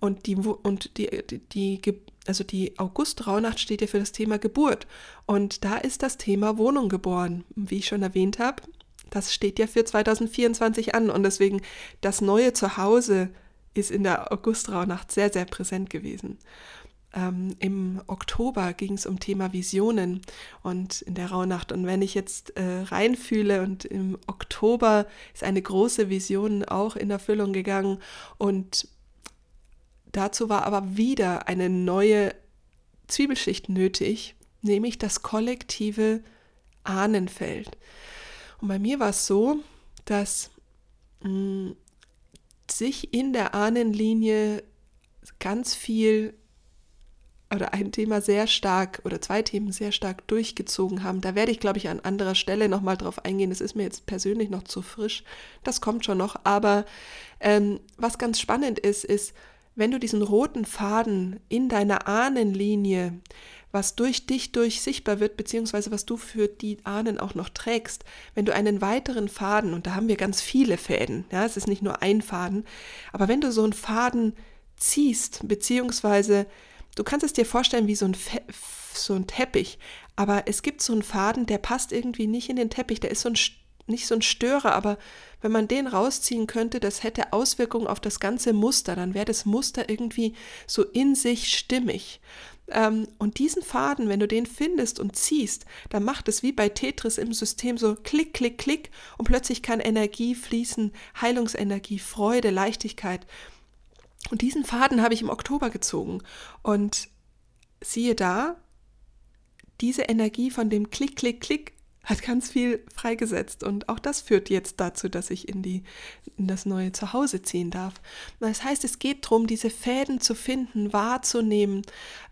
Und 0.00 0.26
die, 0.26 0.36
und 0.36 0.96
die, 0.96 1.08
die, 1.28 1.38
die, 1.80 2.00
also 2.26 2.44
die 2.44 2.78
August-Rauhnacht 2.78 3.58
steht 3.58 3.80
ja 3.80 3.88
für 3.88 3.98
das 3.98 4.12
Thema 4.12 4.38
Geburt. 4.38 4.86
Und 5.26 5.64
da 5.64 5.76
ist 5.76 6.02
das 6.02 6.18
Thema 6.18 6.56
Wohnung 6.56 6.88
geboren. 6.88 7.44
Wie 7.56 7.78
ich 7.78 7.86
schon 7.88 8.02
erwähnt 8.02 8.38
habe, 8.38 8.62
das 9.10 9.34
steht 9.34 9.58
ja 9.58 9.66
für 9.66 9.84
2024 9.84 10.94
an. 10.94 11.10
Und 11.10 11.24
deswegen 11.24 11.62
das 12.00 12.20
neue 12.20 12.52
Zuhause 12.52 13.30
ist 13.74 13.90
in 13.90 14.04
der 14.04 14.32
August-Rauhnacht 14.32 15.10
sehr, 15.10 15.32
sehr 15.32 15.46
präsent 15.46 15.90
gewesen. 15.90 16.38
Ähm, 17.18 17.56
Im 17.58 18.00
Oktober 18.06 18.72
ging 18.72 18.92
es 18.92 19.04
um 19.04 19.18
Thema 19.18 19.52
Visionen 19.52 20.20
und 20.62 21.02
in 21.02 21.14
der 21.14 21.30
Rauhnacht. 21.30 21.72
Und 21.72 21.84
wenn 21.84 22.00
ich 22.00 22.14
jetzt 22.14 22.56
äh, 22.56 22.82
reinfühle 22.82 23.62
und 23.62 23.84
im 23.84 24.18
Oktober 24.28 25.06
ist 25.34 25.42
eine 25.42 25.60
große 25.60 26.10
Vision 26.10 26.64
auch 26.64 26.94
in 26.94 27.10
Erfüllung 27.10 27.52
gegangen 27.52 27.98
und 28.36 28.86
dazu 30.12 30.48
war 30.48 30.64
aber 30.64 30.96
wieder 30.96 31.48
eine 31.48 31.68
neue 31.68 32.34
Zwiebelschicht 33.08 33.68
nötig, 33.68 34.36
nämlich 34.62 34.98
das 34.98 35.22
kollektive 35.22 36.22
Ahnenfeld. 36.84 37.76
Und 38.60 38.68
bei 38.68 38.78
mir 38.78 39.00
war 39.00 39.10
es 39.10 39.26
so, 39.26 39.56
dass 40.04 40.50
mh, 41.22 41.30
mm, 41.30 41.76
sich 42.70 43.12
in 43.12 43.32
der 43.32 43.54
Ahnenlinie 43.54 44.62
ganz 45.40 45.74
viel 45.74 46.34
oder 47.54 47.72
ein 47.72 47.92
Thema 47.92 48.20
sehr 48.20 48.46
stark 48.46 49.00
oder 49.04 49.20
zwei 49.20 49.42
Themen 49.42 49.72
sehr 49.72 49.92
stark 49.92 50.26
durchgezogen 50.26 51.02
haben. 51.02 51.20
Da 51.20 51.34
werde 51.34 51.50
ich, 51.50 51.60
glaube 51.60 51.78
ich, 51.78 51.88
an 51.88 52.00
anderer 52.00 52.34
Stelle 52.34 52.68
nochmal 52.68 52.96
drauf 52.96 53.24
eingehen. 53.24 53.50
Das 53.50 53.60
ist 53.60 53.74
mir 53.74 53.84
jetzt 53.84 54.06
persönlich 54.06 54.50
noch 54.50 54.64
zu 54.64 54.82
frisch. 54.82 55.24
Das 55.64 55.80
kommt 55.80 56.04
schon 56.04 56.18
noch. 56.18 56.36
Aber 56.44 56.84
ähm, 57.40 57.80
was 57.96 58.18
ganz 58.18 58.38
spannend 58.38 58.78
ist, 58.78 59.04
ist, 59.04 59.34
wenn 59.74 59.90
du 59.90 59.98
diesen 59.98 60.22
roten 60.22 60.64
Faden 60.64 61.40
in 61.48 61.68
deiner 61.68 62.06
Ahnenlinie, 62.06 63.18
was 63.70 63.94
durch 63.94 64.26
dich 64.26 64.52
durch 64.52 64.80
sichtbar 64.80 65.20
wird, 65.20 65.36
beziehungsweise 65.36 65.90
was 65.90 66.04
du 66.04 66.16
für 66.16 66.48
die 66.48 66.78
Ahnen 66.84 67.18
auch 67.18 67.34
noch 67.34 67.48
trägst, 67.48 68.04
wenn 68.34 68.44
du 68.44 68.52
einen 68.52 68.80
weiteren 68.80 69.28
Faden, 69.28 69.74
und 69.74 69.86
da 69.86 69.94
haben 69.94 70.08
wir 70.08 70.16
ganz 70.16 70.40
viele 70.40 70.78
Fäden, 70.78 71.26
ja, 71.30 71.44
es 71.44 71.56
ist 71.56 71.68
nicht 71.68 71.82
nur 71.82 72.02
ein 72.02 72.22
Faden, 72.22 72.64
aber 73.12 73.28
wenn 73.28 73.40
du 73.40 73.52
so 73.52 73.62
einen 73.62 73.72
Faden 73.72 74.34
ziehst, 74.76 75.46
beziehungsweise 75.46 76.46
Du 76.98 77.04
kannst 77.04 77.24
es 77.24 77.32
dir 77.32 77.46
vorstellen 77.46 77.86
wie 77.86 77.94
so 77.94 78.06
ein, 78.06 78.16
Fe 78.16 78.42
so 78.92 79.14
ein 79.14 79.28
Teppich, 79.28 79.78
aber 80.16 80.48
es 80.48 80.62
gibt 80.62 80.82
so 80.82 80.92
einen 80.92 81.04
Faden, 81.04 81.46
der 81.46 81.58
passt 81.58 81.92
irgendwie 81.92 82.26
nicht 82.26 82.50
in 82.50 82.56
den 82.56 82.70
Teppich, 82.70 82.98
der 82.98 83.12
ist 83.12 83.20
so 83.20 83.28
ein, 83.28 83.38
nicht 83.86 84.08
so 84.08 84.16
ein 84.16 84.22
Störer, 84.22 84.74
aber 84.74 84.98
wenn 85.40 85.52
man 85.52 85.68
den 85.68 85.86
rausziehen 85.86 86.48
könnte, 86.48 86.80
das 86.80 87.04
hätte 87.04 87.32
Auswirkungen 87.32 87.86
auf 87.86 88.00
das 88.00 88.18
ganze 88.18 88.52
Muster, 88.52 88.96
dann 88.96 89.14
wäre 89.14 89.26
das 89.26 89.44
Muster 89.44 89.88
irgendwie 89.88 90.34
so 90.66 90.82
in 90.82 91.14
sich 91.14 91.56
stimmig. 91.56 92.20
Ähm, 92.66 93.06
und 93.18 93.38
diesen 93.38 93.62
Faden, 93.62 94.08
wenn 94.08 94.18
du 94.18 94.26
den 94.26 94.46
findest 94.46 94.98
und 94.98 95.14
ziehst, 95.14 95.66
dann 95.90 96.02
macht 96.02 96.26
es 96.26 96.42
wie 96.42 96.50
bei 96.50 96.68
Tetris 96.68 97.16
im 97.16 97.32
System 97.32 97.78
so 97.78 97.94
klick, 97.94 98.34
klick, 98.34 98.58
klick 98.58 98.90
und 99.18 99.26
plötzlich 99.26 99.62
kann 99.62 99.78
Energie 99.78 100.34
fließen, 100.34 100.92
Heilungsenergie, 101.20 102.00
Freude, 102.00 102.50
Leichtigkeit. 102.50 103.24
Und 104.30 104.42
diesen 104.42 104.64
Faden 104.64 105.02
habe 105.02 105.14
ich 105.14 105.22
im 105.22 105.30
Oktober 105.30 105.70
gezogen. 105.70 106.22
Und 106.62 107.08
siehe 107.82 108.14
da, 108.14 108.56
diese 109.80 110.02
Energie 110.02 110.50
von 110.50 110.70
dem 110.70 110.90
Klick, 110.90 111.16
Klick, 111.16 111.40
Klick 111.40 111.72
hat 112.08 112.22
ganz 112.22 112.50
viel 112.50 112.84
freigesetzt. 112.94 113.62
Und 113.62 113.88
auch 113.88 113.98
das 113.98 114.20
führt 114.20 114.48
jetzt 114.48 114.80
dazu, 114.80 115.08
dass 115.08 115.30
ich 115.30 115.48
in, 115.48 115.62
die, 115.62 115.82
in 116.36 116.46
das 116.46 116.64
neue 116.64 116.92
Zuhause 116.92 117.42
ziehen 117.42 117.70
darf. 117.70 117.94
Das 118.40 118.64
heißt, 118.64 118.82
es 118.84 118.98
geht 118.98 119.24
darum, 119.24 119.46
diese 119.46 119.70
Fäden 119.70 120.20
zu 120.20 120.34
finden, 120.34 120.92
wahrzunehmen 120.92 121.82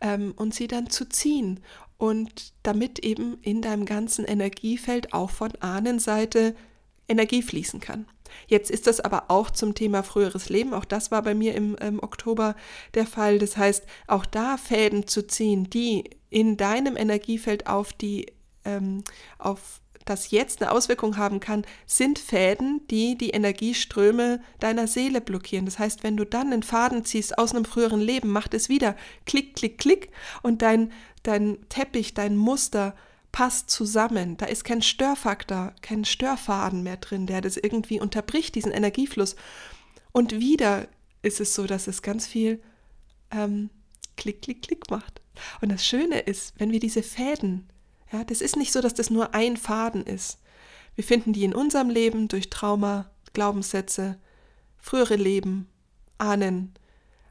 ähm, 0.00 0.32
und 0.36 0.54
sie 0.54 0.66
dann 0.66 0.88
zu 0.88 1.08
ziehen. 1.08 1.60
Und 1.98 2.52
damit 2.62 2.98
eben 3.00 3.38
in 3.42 3.62
deinem 3.62 3.86
ganzen 3.86 4.24
Energiefeld 4.24 5.12
auch 5.12 5.30
von 5.30 5.52
Ahnenseite 5.60 6.54
Energie 7.08 7.42
fließen 7.42 7.80
kann. 7.80 8.06
Jetzt 8.48 8.70
ist 8.70 8.86
das 8.86 9.00
aber 9.00 9.24
auch 9.28 9.50
zum 9.50 9.74
Thema 9.74 10.02
früheres 10.02 10.48
Leben. 10.48 10.74
Auch 10.74 10.84
das 10.84 11.10
war 11.10 11.22
bei 11.22 11.34
mir 11.34 11.54
im, 11.54 11.76
im 11.76 12.02
Oktober 12.02 12.56
der 12.94 13.06
Fall. 13.06 13.38
Das 13.38 13.56
heißt, 13.56 13.84
auch 14.06 14.26
da 14.26 14.56
Fäden 14.56 15.06
zu 15.06 15.26
ziehen, 15.26 15.70
die 15.70 16.10
in 16.30 16.56
deinem 16.56 16.96
Energiefeld 16.96 17.66
auf 17.66 17.92
die 17.92 18.26
ähm, 18.64 19.04
auf 19.38 19.80
das 20.06 20.30
jetzt 20.30 20.62
eine 20.62 20.70
Auswirkung 20.70 21.16
haben 21.16 21.40
kann, 21.40 21.66
sind 21.84 22.18
Fäden, 22.18 22.80
die 22.90 23.18
die 23.18 23.30
Energieströme 23.30 24.40
deiner 24.60 24.86
Seele 24.86 25.20
blockieren. 25.20 25.66
Das 25.66 25.78
heißt, 25.78 26.04
wenn 26.04 26.16
du 26.16 26.24
dann 26.24 26.52
einen 26.52 26.62
Faden 26.62 27.04
ziehst 27.04 27.36
aus 27.38 27.52
einem 27.52 27.64
früheren 27.64 28.00
Leben, 28.00 28.30
macht 28.30 28.54
es 28.54 28.68
wieder 28.68 28.96
klick, 29.26 29.56
klick, 29.56 29.78
klick 29.78 30.10
und 30.42 30.62
dein, 30.62 30.92
dein 31.24 31.58
Teppich, 31.68 32.14
dein 32.14 32.36
Muster 32.36 32.94
passt 33.32 33.70
zusammen. 33.70 34.36
Da 34.36 34.46
ist 34.46 34.64
kein 34.64 34.82
Störfaktor, 34.82 35.74
kein 35.82 36.04
Störfaden 36.04 36.82
mehr 36.82 36.96
drin, 36.96 37.26
der 37.26 37.40
das 37.40 37.56
irgendwie 37.56 38.00
unterbricht, 38.00 38.54
diesen 38.54 38.72
Energiefluss. 38.72 39.36
Und 40.12 40.32
wieder 40.32 40.88
ist 41.22 41.40
es 41.40 41.54
so, 41.54 41.66
dass 41.66 41.86
es 41.86 42.02
ganz 42.02 42.26
viel 42.26 42.62
ähm, 43.30 43.70
Klick, 44.16 44.42
Klick, 44.42 44.62
Klick 44.62 44.90
macht. 44.90 45.20
Und 45.60 45.70
das 45.70 45.84
Schöne 45.84 46.20
ist, 46.20 46.54
wenn 46.58 46.72
wir 46.72 46.80
diese 46.80 47.02
Fäden, 47.02 47.68
ja, 48.12 48.24
das 48.24 48.40
ist 48.40 48.56
nicht 48.56 48.72
so, 48.72 48.80
dass 48.80 48.94
das 48.94 49.10
nur 49.10 49.34
ein 49.34 49.56
Faden 49.56 50.04
ist. 50.04 50.38
Wir 50.94 51.04
finden 51.04 51.32
die 51.32 51.44
in 51.44 51.54
unserem 51.54 51.90
Leben 51.90 52.28
durch 52.28 52.48
Trauma, 52.48 53.10
Glaubenssätze, 53.34 54.18
frühere 54.78 55.16
Leben, 55.16 55.68
Ahnen. 56.16 56.72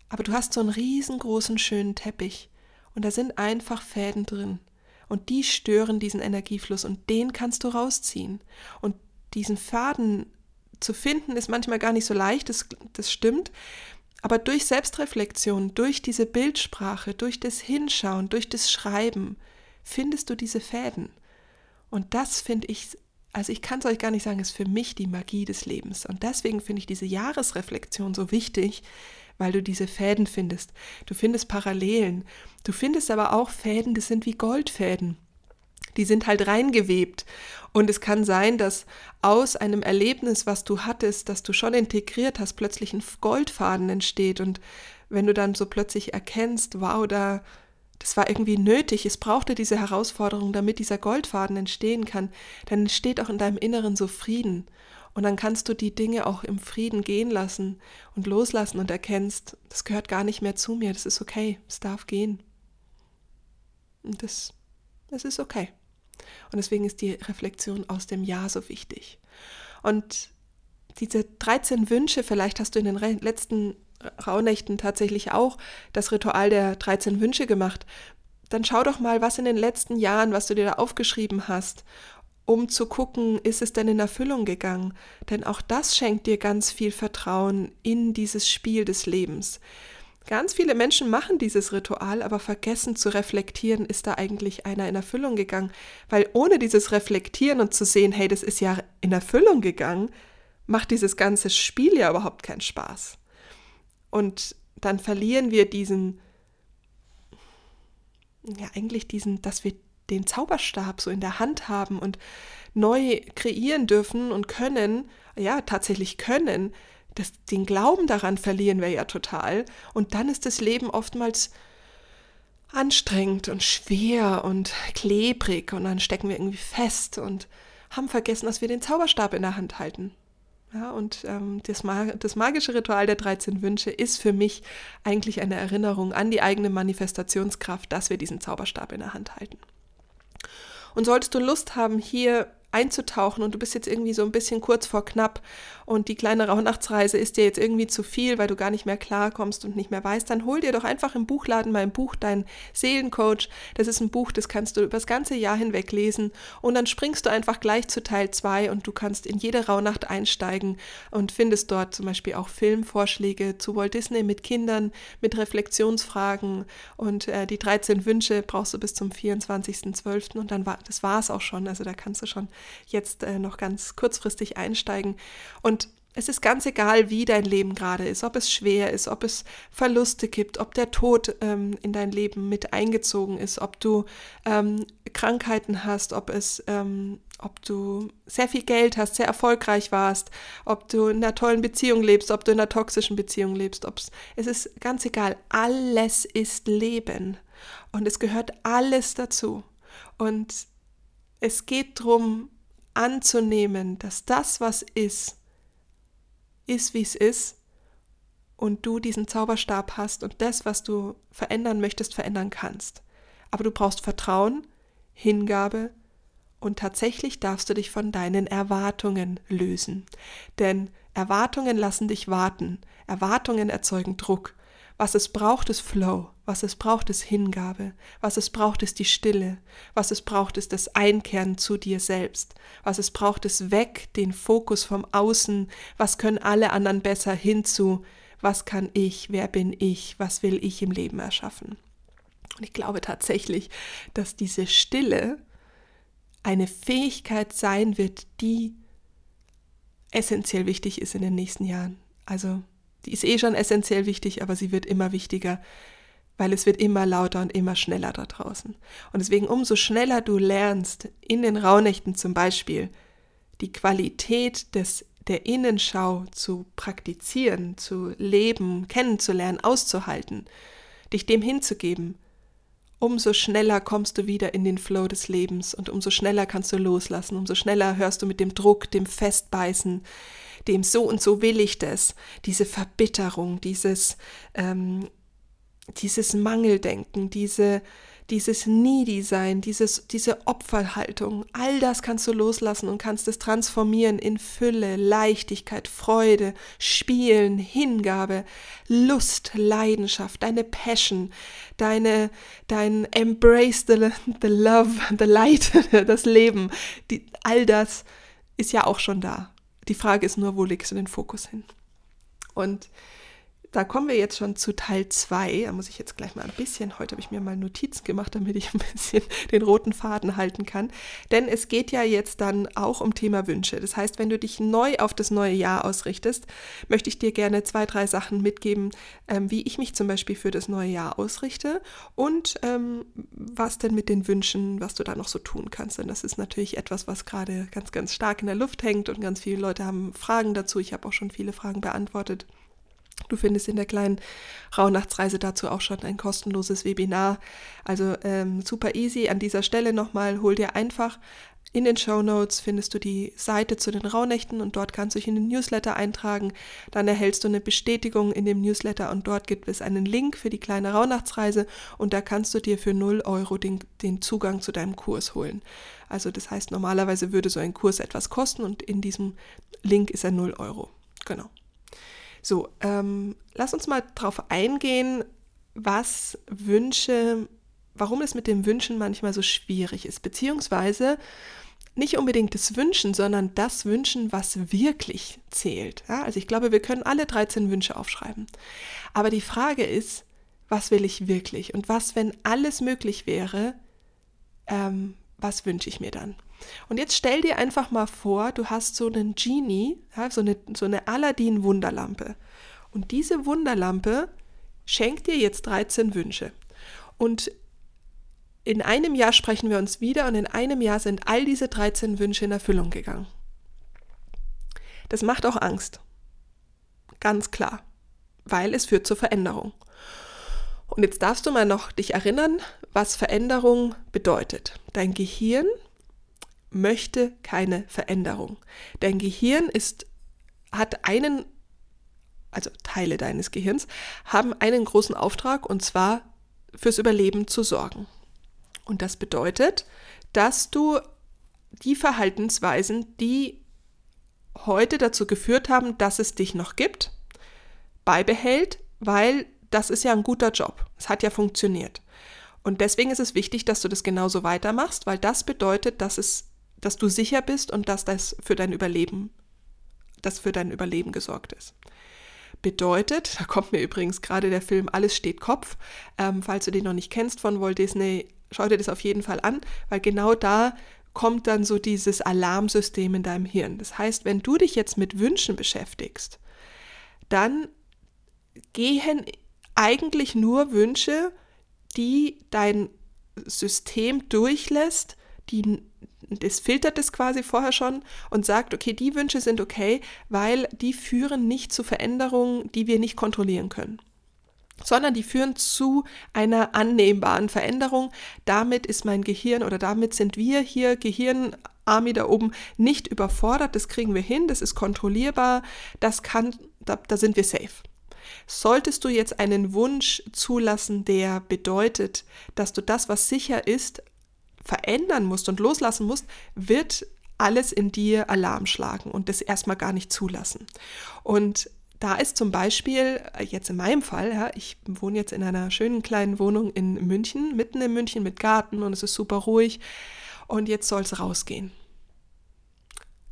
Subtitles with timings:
[0.09, 2.51] Aber du hast so einen riesengroßen, schönen Teppich
[2.93, 4.59] und da sind einfach Fäden drin
[5.07, 8.41] und die stören diesen Energiefluss und den kannst du rausziehen.
[8.81, 8.95] Und
[9.33, 10.27] diesen Faden
[10.79, 13.51] zu finden ist manchmal gar nicht so leicht, das, das stimmt.
[14.21, 19.37] Aber durch Selbstreflexion, durch diese Bildsprache, durch das Hinschauen, durch das Schreiben
[19.83, 21.09] findest du diese Fäden.
[21.91, 22.97] Und das finde ich,
[23.33, 26.05] also ich kann es euch gar nicht sagen, ist für mich die Magie des Lebens.
[26.05, 28.81] Und deswegen finde ich diese Jahresreflexion so wichtig,
[29.37, 30.71] weil du diese Fäden findest.
[31.05, 32.25] Du findest Parallelen.
[32.63, 35.17] Du findest aber auch Fäden, das sind wie Goldfäden.
[35.97, 37.25] Die sind halt reingewebt.
[37.73, 38.85] Und es kann sein, dass
[39.21, 44.39] aus einem Erlebnis, was du hattest, das du schon integriert hast, plötzlich ein Goldfaden entsteht.
[44.39, 44.61] Und
[45.09, 47.43] wenn du dann so plötzlich erkennst, wow, da,
[47.99, 52.29] das war irgendwie nötig, es brauchte diese Herausforderung, damit dieser Goldfaden entstehen kann,
[52.67, 54.67] dann entsteht auch in deinem Inneren so Frieden.
[55.15, 57.79] Und dann kannst du die Dinge auch im Frieden gehen lassen
[58.15, 61.79] und loslassen und erkennst, das gehört gar nicht mehr zu mir, das ist okay, es
[61.79, 62.43] darf gehen.
[64.03, 64.53] Und das,
[65.07, 65.69] das ist okay.
[66.51, 69.19] Und deswegen ist die Reflexion aus dem Jahr so wichtig.
[69.83, 70.29] Und
[70.99, 73.77] diese 13 Wünsche, vielleicht hast du in den letzten
[74.27, 75.57] Rauhnächten tatsächlich auch
[75.93, 77.85] das Ritual der 13 Wünsche gemacht.
[78.49, 81.85] Dann schau doch mal, was in den letzten Jahren, was du dir da aufgeschrieben hast
[82.45, 84.93] um zu gucken, ist es denn in Erfüllung gegangen?
[85.29, 89.59] Denn auch das schenkt dir ganz viel Vertrauen in dieses Spiel des Lebens.
[90.27, 94.95] Ganz viele Menschen machen dieses Ritual, aber vergessen zu reflektieren, ist da eigentlich einer in
[94.95, 95.71] Erfüllung gegangen?
[96.09, 100.09] Weil ohne dieses Reflektieren und zu sehen, hey, das ist ja in Erfüllung gegangen,
[100.65, 103.19] macht dieses ganze Spiel ja überhaupt keinen Spaß.
[104.09, 106.19] Und dann verlieren wir diesen,
[108.43, 109.73] ja eigentlich diesen, dass wir
[110.09, 112.17] den Zauberstab so in der Hand haben und
[112.73, 116.73] neu kreieren dürfen und können, ja, tatsächlich können,
[117.15, 119.65] das, den Glauben daran verlieren wir ja total.
[119.93, 121.51] Und dann ist das Leben oftmals
[122.71, 127.47] anstrengend und schwer und klebrig und dann stecken wir irgendwie fest und
[127.89, 130.11] haben vergessen, dass wir den Zauberstab in der Hand halten.
[130.73, 131.83] Ja, und ähm, das,
[132.19, 134.61] das magische Ritual der 13 Wünsche ist für mich
[135.05, 139.57] eigentlich eine Erinnerung an die eigene Manifestationskraft, dass wir diesen Zauberstab in der Hand halten.
[140.93, 144.59] Und solltest du Lust haben, hier einzutauchen und du bist jetzt irgendwie so ein bisschen
[144.59, 145.41] kurz vor knapp
[145.85, 148.97] und die kleine Rauhnachtsreise ist dir jetzt irgendwie zu viel, weil du gar nicht mehr
[148.97, 152.45] klarkommst und nicht mehr weißt, dann hol dir doch einfach im Buchladen mein Buch, dein
[152.73, 153.49] Seelencoach.
[153.75, 156.85] Das ist ein Buch, das kannst du über das ganze Jahr hinweg lesen und dann
[156.85, 160.77] springst du einfach gleich zu Teil 2 und du kannst in jede Rauhnacht einsteigen
[161.11, 166.65] und findest dort zum Beispiel auch Filmvorschläge zu Walt Disney mit Kindern, mit Reflexionsfragen
[166.97, 170.37] und äh, die 13 Wünsche brauchst du bis zum 24.12.
[170.39, 171.67] und dann war, das war es auch schon.
[171.67, 172.47] Also da kannst du schon
[172.87, 175.15] jetzt äh, noch ganz kurzfristig einsteigen.
[175.61, 179.23] Und es ist ganz egal, wie dein Leben gerade ist, ob es schwer ist, ob
[179.23, 184.05] es Verluste gibt, ob der Tod ähm, in dein Leben mit eingezogen ist, ob du
[184.45, 190.31] ähm, Krankheiten hast, ob es, ähm, ob du sehr viel Geld hast, sehr erfolgreich warst,
[190.63, 194.09] ob du in einer tollen Beziehung lebst, ob du in einer toxischen Beziehung lebst, ob's,
[194.37, 195.35] es ist ganz egal.
[195.49, 197.37] Alles ist Leben
[197.91, 199.63] und es gehört alles dazu.
[200.17, 200.53] Und
[201.41, 202.49] es geht darum,
[202.95, 205.37] anzunehmen, dass das, was ist,
[206.67, 207.57] ist, wie es ist
[208.57, 213.03] und du diesen Zauberstab hast und das, was du verändern möchtest, verändern kannst.
[213.51, 214.65] Aber du brauchst Vertrauen,
[215.13, 215.91] Hingabe
[216.59, 220.05] und tatsächlich darfst du dich von deinen Erwartungen lösen.
[220.57, 224.55] Denn Erwartungen lassen dich warten, Erwartungen erzeugen Druck
[224.97, 226.29] was es braucht, ist Flow.
[226.45, 227.93] Was es braucht, ist Hingabe.
[228.21, 229.57] Was es braucht, ist die Stille.
[229.95, 232.53] Was es braucht, ist das Einkehren zu dir selbst.
[232.83, 235.69] Was es braucht, ist weg den Fokus vom Außen.
[235.97, 238.05] Was können alle anderen besser hinzu?
[238.41, 239.31] Was kann ich?
[239.31, 240.19] Wer bin ich?
[240.19, 241.77] Was will ich im Leben erschaffen?
[242.57, 243.71] Und ich glaube tatsächlich,
[244.13, 245.39] dass diese Stille
[246.43, 248.75] eine Fähigkeit sein wird, die
[250.11, 251.97] essentiell wichtig ist in den nächsten Jahren.
[252.25, 252.61] Also
[253.05, 255.59] die ist eh schon essentiell wichtig, aber sie wird immer wichtiger,
[256.37, 258.75] weil es wird immer lauter und immer schneller da draußen.
[259.13, 262.89] Und deswegen umso schneller du lernst, in den Rauhnächten zum Beispiel,
[263.61, 270.45] die Qualität des, der Innenschau zu praktizieren, zu leben, kennenzulernen, auszuhalten,
[271.13, 272.17] dich dem hinzugeben,
[272.99, 276.77] umso schneller kommst du wieder in den Flow des Lebens und umso schneller kannst du
[276.77, 280.03] loslassen, umso schneller hörst du mit dem Druck, dem Festbeißen,
[280.67, 284.17] dem so und so will ich das, diese Verbitterung, dieses,
[284.55, 285.09] ähm,
[285.97, 287.81] dieses Mangeldenken, diese,
[288.29, 294.39] dieses Needy-Sein, dieses, diese Opferhaltung, all das kannst du loslassen und kannst es transformieren in
[294.39, 298.43] Fülle, Leichtigkeit, Freude, Spielen, Hingabe,
[298.87, 301.31] Lust, Leidenschaft, deine Passion,
[301.77, 302.31] deine,
[302.67, 304.09] dein Embrace the,
[304.41, 305.71] the Love, the Light,
[306.07, 306.71] das Leben,
[307.11, 308.05] die, all das
[308.57, 309.53] ist ja auch schon da.
[309.87, 311.63] Die Frage ist nur, wo legst du den Fokus hin?
[312.55, 312.89] Und
[313.75, 315.63] da kommen wir jetzt schon zu Teil 2.
[315.65, 318.33] Da muss ich jetzt gleich mal ein bisschen, heute habe ich mir mal Notizen gemacht,
[318.33, 320.91] damit ich ein bisschen den roten Faden halten kann.
[321.31, 323.81] Denn es geht ja jetzt dann auch um Thema Wünsche.
[323.81, 326.47] Das heißt, wenn du dich neu auf das neue Jahr ausrichtest,
[326.87, 328.91] möchte ich dir gerne zwei, drei Sachen mitgeben,
[329.27, 331.81] ähm, wie ich mich zum Beispiel für das neue Jahr ausrichte
[332.15, 335.97] und ähm, was denn mit den Wünschen, was du da noch so tun kannst.
[335.97, 339.19] Denn das ist natürlich etwas, was gerade ganz, ganz stark in der Luft hängt und
[339.19, 340.79] ganz viele Leute haben Fragen dazu.
[340.79, 342.45] Ich habe auch schon viele Fragen beantwortet.
[343.29, 344.19] Du findest in der kleinen
[344.77, 347.39] Rauhnachtsreise dazu auch schon ein kostenloses Webinar.
[347.83, 349.29] Also ähm, super easy.
[349.29, 351.17] An dieser Stelle nochmal, hol dir einfach
[351.75, 355.19] in den Show Notes findest du die Seite zu den Rauhnächten und dort kannst du
[355.19, 356.53] dich in den Newsletter eintragen.
[356.91, 360.49] Dann erhältst du eine Bestätigung in dem Newsletter und dort gibt es einen Link für
[360.49, 364.71] die kleine Rauhnachtsreise und da kannst du dir für 0 Euro den, den Zugang zu
[364.71, 365.61] deinem Kurs holen.
[366.07, 369.33] Also das heißt, normalerweise würde so ein Kurs etwas kosten und in diesem
[369.83, 370.89] Link ist er 0 Euro.
[371.25, 371.49] Genau.
[372.45, 375.23] So, ähm, lass uns mal drauf eingehen,
[375.73, 377.47] was Wünsche,
[377.95, 381.17] warum es mit dem Wünschen manchmal so schwierig ist, beziehungsweise
[381.95, 386.03] nicht unbedingt das Wünschen, sondern das Wünschen, was wirklich zählt.
[386.07, 388.45] Ja, also ich glaube, wir können alle 13 Wünsche aufschreiben.
[389.15, 390.23] Aber die Frage ist,
[390.69, 391.73] was will ich wirklich?
[391.73, 393.73] Und was, wenn alles möglich wäre,
[394.67, 396.35] ähm, was wünsche ich mir dann?
[396.89, 400.57] Und jetzt stell dir einfach mal vor, du hast so einen Genie, ja, so eine,
[400.75, 402.35] so eine Aladdin-Wunderlampe.
[402.91, 404.29] Und diese Wunderlampe
[404.85, 406.51] schenkt dir jetzt 13 Wünsche.
[407.17, 407.51] Und
[408.63, 412.19] in einem Jahr sprechen wir uns wieder und in einem Jahr sind all diese 13
[412.19, 413.27] Wünsche in Erfüllung gegangen.
[415.09, 415.99] Das macht auch Angst.
[417.19, 417.83] Ganz klar.
[418.43, 419.73] Weil es führt zur Veränderung.
[420.87, 422.59] Und jetzt darfst du mal noch dich erinnern,
[422.93, 424.79] was Veränderung bedeutet.
[424.93, 425.65] Dein Gehirn
[426.69, 428.57] möchte keine Veränderung.
[428.99, 430.05] Dein Gehirn ist,
[430.71, 431.45] hat einen,
[432.51, 433.87] also Teile deines Gehirns,
[434.25, 436.21] haben einen großen Auftrag und zwar
[436.75, 438.07] fürs Überleben zu sorgen.
[438.83, 439.85] Und das bedeutet,
[440.33, 440.99] dass du
[441.83, 443.65] die Verhaltensweisen, die
[444.65, 447.11] heute dazu geführt haben, dass es dich noch gibt,
[448.05, 450.85] beibehält, weil das ist ja ein guter Job.
[450.97, 452.01] Es hat ja funktioniert.
[452.63, 456.45] Und deswegen ist es wichtig, dass du das genauso weitermachst, weil das bedeutet, dass es,
[456.81, 459.29] dass du sicher bist und dass das für dein Überleben,
[460.21, 461.75] das für dein Überleben gesorgt ist.
[462.61, 465.77] Bedeutet, da kommt mir übrigens gerade der Film Alles steht Kopf.
[466.17, 469.21] Ähm, falls du den noch nicht kennst von Walt Disney, schau dir das auf jeden
[469.21, 470.75] Fall an, weil genau da
[471.13, 473.77] kommt dann so dieses Alarmsystem in deinem Hirn.
[473.77, 476.39] Das heißt, wenn du dich jetzt mit Wünschen beschäftigst,
[477.29, 477.67] dann
[478.73, 479.25] gehen
[479.75, 481.31] eigentlich nur Wünsche,
[481.97, 482.89] die dein
[483.45, 485.17] System durchlässt,
[485.49, 485.83] die
[486.29, 490.93] das filtert es quasi vorher schon und sagt, okay, die Wünsche sind okay, weil die
[490.93, 494.01] führen nicht zu Veränderungen, die wir nicht kontrollieren können
[494.83, 498.11] sondern die führen zu einer annehmbaren Veränderung.
[498.43, 503.75] Damit ist mein Gehirn oder damit sind wir hier, Gehirnarmy da oben, nicht überfordert.
[503.75, 505.63] Das kriegen wir hin, das ist kontrollierbar,
[506.01, 507.83] das kann, da, da sind wir safe.
[508.47, 514.03] Solltest du jetzt einen Wunsch zulassen, der bedeutet, dass du das, was sicher ist,
[514.63, 517.05] verändern musst und loslassen musst, wird
[517.37, 520.65] alles in dir Alarm schlagen und das erstmal gar nicht zulassen.
[521.23, 525.43] Und da ist zum Beispiel, äh, jetzt in meinem Fall, ja, ich wohne jetzt in
[525.43, 529.37] einer schönen kleinen Wohnung in München, mitten in München mit Garten und es ist super
[529.37, 529.79] ruhig
[530.47, 531.71] und jetzt soll es rausgehen.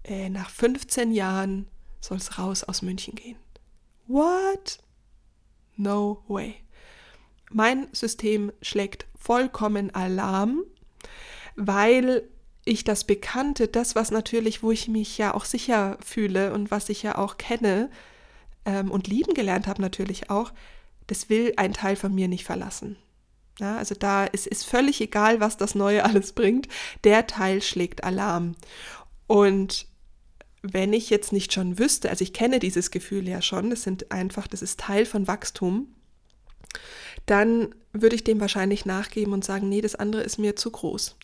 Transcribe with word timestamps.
Äh, 0.03 0.29
nach 0.29 0.49
15 0.49 1.11
Jahren 1.11 1.67
soll 2.01 2.17
es 2.17 2.37
raus 2.37 2.63
aus 2.63 2.81
München 2.81 3.15
gehen. 3.15 3.37
What? 4.07 4.79
No 5.75 6.23
way. 6.27 6.55
Mein 7.51 7.87
System 7.91 8.51
schlägt 8.61 9.07
vollkommen 9.15 9.93
Alarm, 9.93 10.63
weil 11.55 12.27
ich 12.65 12.83
das 12.83 13.03
Bekannte, 13.05 13.67
das, 13.67 13.95
was 13.95 14.11
natürlich, 14.11 14.63
wo 14.63 14.71
ich 14.71 14.87
mich 14.87 15.17
ja 15.17 15.33
auch 15.33 15.45
sicher 15.45 15.97
fühle 16.03 16.53
und 16.53 16.71
was 16.71 16.89
ich 16.89 17.03
ja 17.03 17.17
auch 17.17 17.37
kenne, 17.37 17.89
ähm, 18.65 18.91
und 18.91 19.07
lieben 19.07 19.33
gelernt 19.33 19.67
habe 19.67 19.81
natürlich 19.81 20.29
auch, 20.29 20.53
das 21.07 21.29
will 21.29 21.53
ein 21.57 21.73
Teil 21.73 21.95
von 21.95 22.13
mir 22.13 22.27
nicht 22.27 22.45
verlassen. 22.45 22.97
Ja, 23.59 23.77
also 23.77 23.93
da 23.93 24.25
ist, 24.25 24.47
ist 24.47 24.65
völlig 24.65 24.99
egal, 25.01 25.39
was 25.39 25.57
das 25.57 25.75
Neue 25.75 26.03
alles 26.05 26.33
bringt. 26.33 26.67
Der 27.03 27.27
Teil 27.27 27.61
schlägt 27.61 28.03
Alarm. 28.03 28.55
Und 29.27 29.87
wenn 30.63 30.93
ich 30.93 31.09
jetzt 31.09 31.33
nicht 31.33 31.51
schon 31.53 31.77
wüsste, 31.77 32.09
also 32.09 32.23
ich 32.23 32.33
kenne 32.33 32.59
dieses 32.59 32.89
Gefühl 32.89 33.27
ja 33.27 33.41
schon, 33.41 33.69
das 33.69 33.83
sind 33.83 34.11
einfach, 34.11 34.47
das 34.47 34.61
ist 34.61 34.79
Teil 34.79 35.05
von 35.05 35.27
Wachstum, 35.27 35.93
dann 37.25 37.75
würde 37.91 38.15
ich 38.15 38.23
dem 38.23 38.39
wahrscheinlich 38.39 38.85
nachgeben 38.85 39.33
und 39.33 39.45
sagen, 39.45 39.69
nee, 39.69 39.81
das 39.81 39.95
andere 39.95 40.23
ist 40.23 40.39
mir 40.39 40.55
zu 40.55 40.71
groß. 40.71 41.17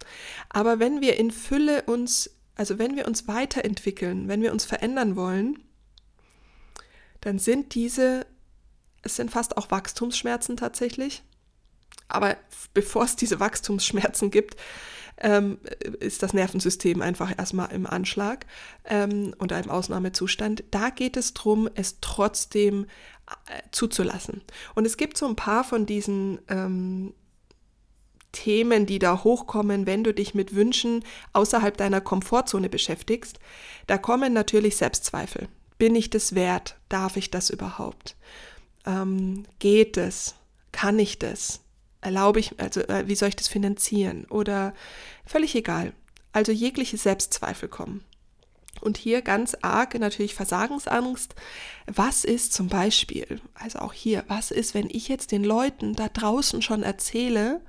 Aber 0.50 0.80
wenn 0.80 1.02
wir 1.02 1.18
in 1.18 1.32
Fülle 1.32 1.84
uns, 1.84 2.30
also 2.56 2.78
wenn 2.78 2.98
wir 2.98 3.08
uns 3.08 3.28
weiterentwickeln, 3.28 4.28
wenn 4.28 4.42
wir 4.42 4.52
uns 4.52 4.66
verändern 4.66 5.16
wollen, 5.16 5.64
dann 7.22 7.40
sind 7.40 7.74
diese, 7.76 8.26
es 9.04 9.16
sind 9.16 9.32
fast 9.32 9.58
auch 9.58 9.72
Wachstumsschmerzen 9.72 10.58
tatsächlich. 10.58 11.24
Aber 12.10 12.36
bevor 12.74 13.06
es 13.06 13.16
diese 13.16 13.40
Wachstumsschmerzen 13.40 14.32
gibt, 14.32 14.58
ähm, 15.20 15.60
ist 16.00 16.24
das 16.24 16.34
Nervensystem 16.34 17.02
einfach 17.02 17.38
erstmal 17.38 17.72
im 17.72 17.86
Anschlag 17.86 18.46
ähm, 18.86 19.34
oder 19.40 19.60
im 19.62 19.70
Ausnahmezustand. 19.70 20.64
Da 20.72 20.90
geht 20.90 21.18
es 21.18 21.34
darum, 21.34 21.70
es 21.76 22.00
trotzdem 22.02 22.86
äh, 23.48 23.62
zuzulassen. 23.72 24.42
Und 24.76 24.86
es 24.86 24.98
gibt 24.98 25.18
so 25.18 25.28
ein 25.28 25.36
paar 25.36 25.64
von 25.64 25.86
diesen 25.86 26.40
ähm, 26.48 27.14
Themen, 28.32 28.86
die 28.86 29.00
da 29.00 29.24
hochkommen, 29.24 29.86
wenn 29.88 30.04
du 30.04 30.14
dich 30.14 30.36
mit 30.36 30.56
Wünschen 30.56 31.04
außerhalb 31.34 31.76
deiner 31.76 32.02
Komfortzone 32.02 32.70
beschäftigst. 32.70 33.40
Da 33.88 33.98
kommen 33.98 34.34
natürlich 34.34 34.78
Selbstzweifel. 34.78 35.48
Bin 35.78 35.96
ich 35.96 36.10
das 36.10 36.36
wert? 36.36 36.78
Darf 36.90 37.18
ich 37.18 37.32
das 37.32 37.50
überhaupt? 37.50 38.16
Ähm, 38.86 39.46
geht 39.60 39.98
es? 39.98 40.36
Kann 40.72 41.00
ich 41.00 41.18
das? 41.20 41.62
Erlaube 42.02 42.40
ich, 42.40 42.60
also 42.60 42.82
äh, 42.82 43.08
wie 43.08 43.16
soll 43.16 43.30
ich 43.30 43.36
das 43.36 43.48
finanzieren? 43.48 44.26
Oder 44.30 44.74
völlig 45.26 45.56
egal. 45.56 45.94
Also 46.32 46.52
jegliche 46.52 46.98
Selbstzweifel 46.98 47.68
kommen. 47.68 48.04
Und 48.82 48.98
hier 48.98 49.22
ganz 49.22 49.58
arg 49.62 50.00
natürlich 50.00 50.36
Versagensangst. 50.36 51.36
Was 51.88 52.24
ist 52.24 52.54
zum 52.54 52.70
Beispiel, 52.70 53.42
also 53.54 53.80
auch 53.80 53.94
hier, 53.94 54.24
was 54.28 54.52
ist, 54.52 54.74
wenn 54.74 54.90
ich 54.90 55.10
jetzt 55.10 55.32
den 55.32 55.44
Leuten 55.44 55.96
da 55.96 56.08
draußen 56.08 56.62
schon 56.62 56.84
erzähle, 56.84 57.62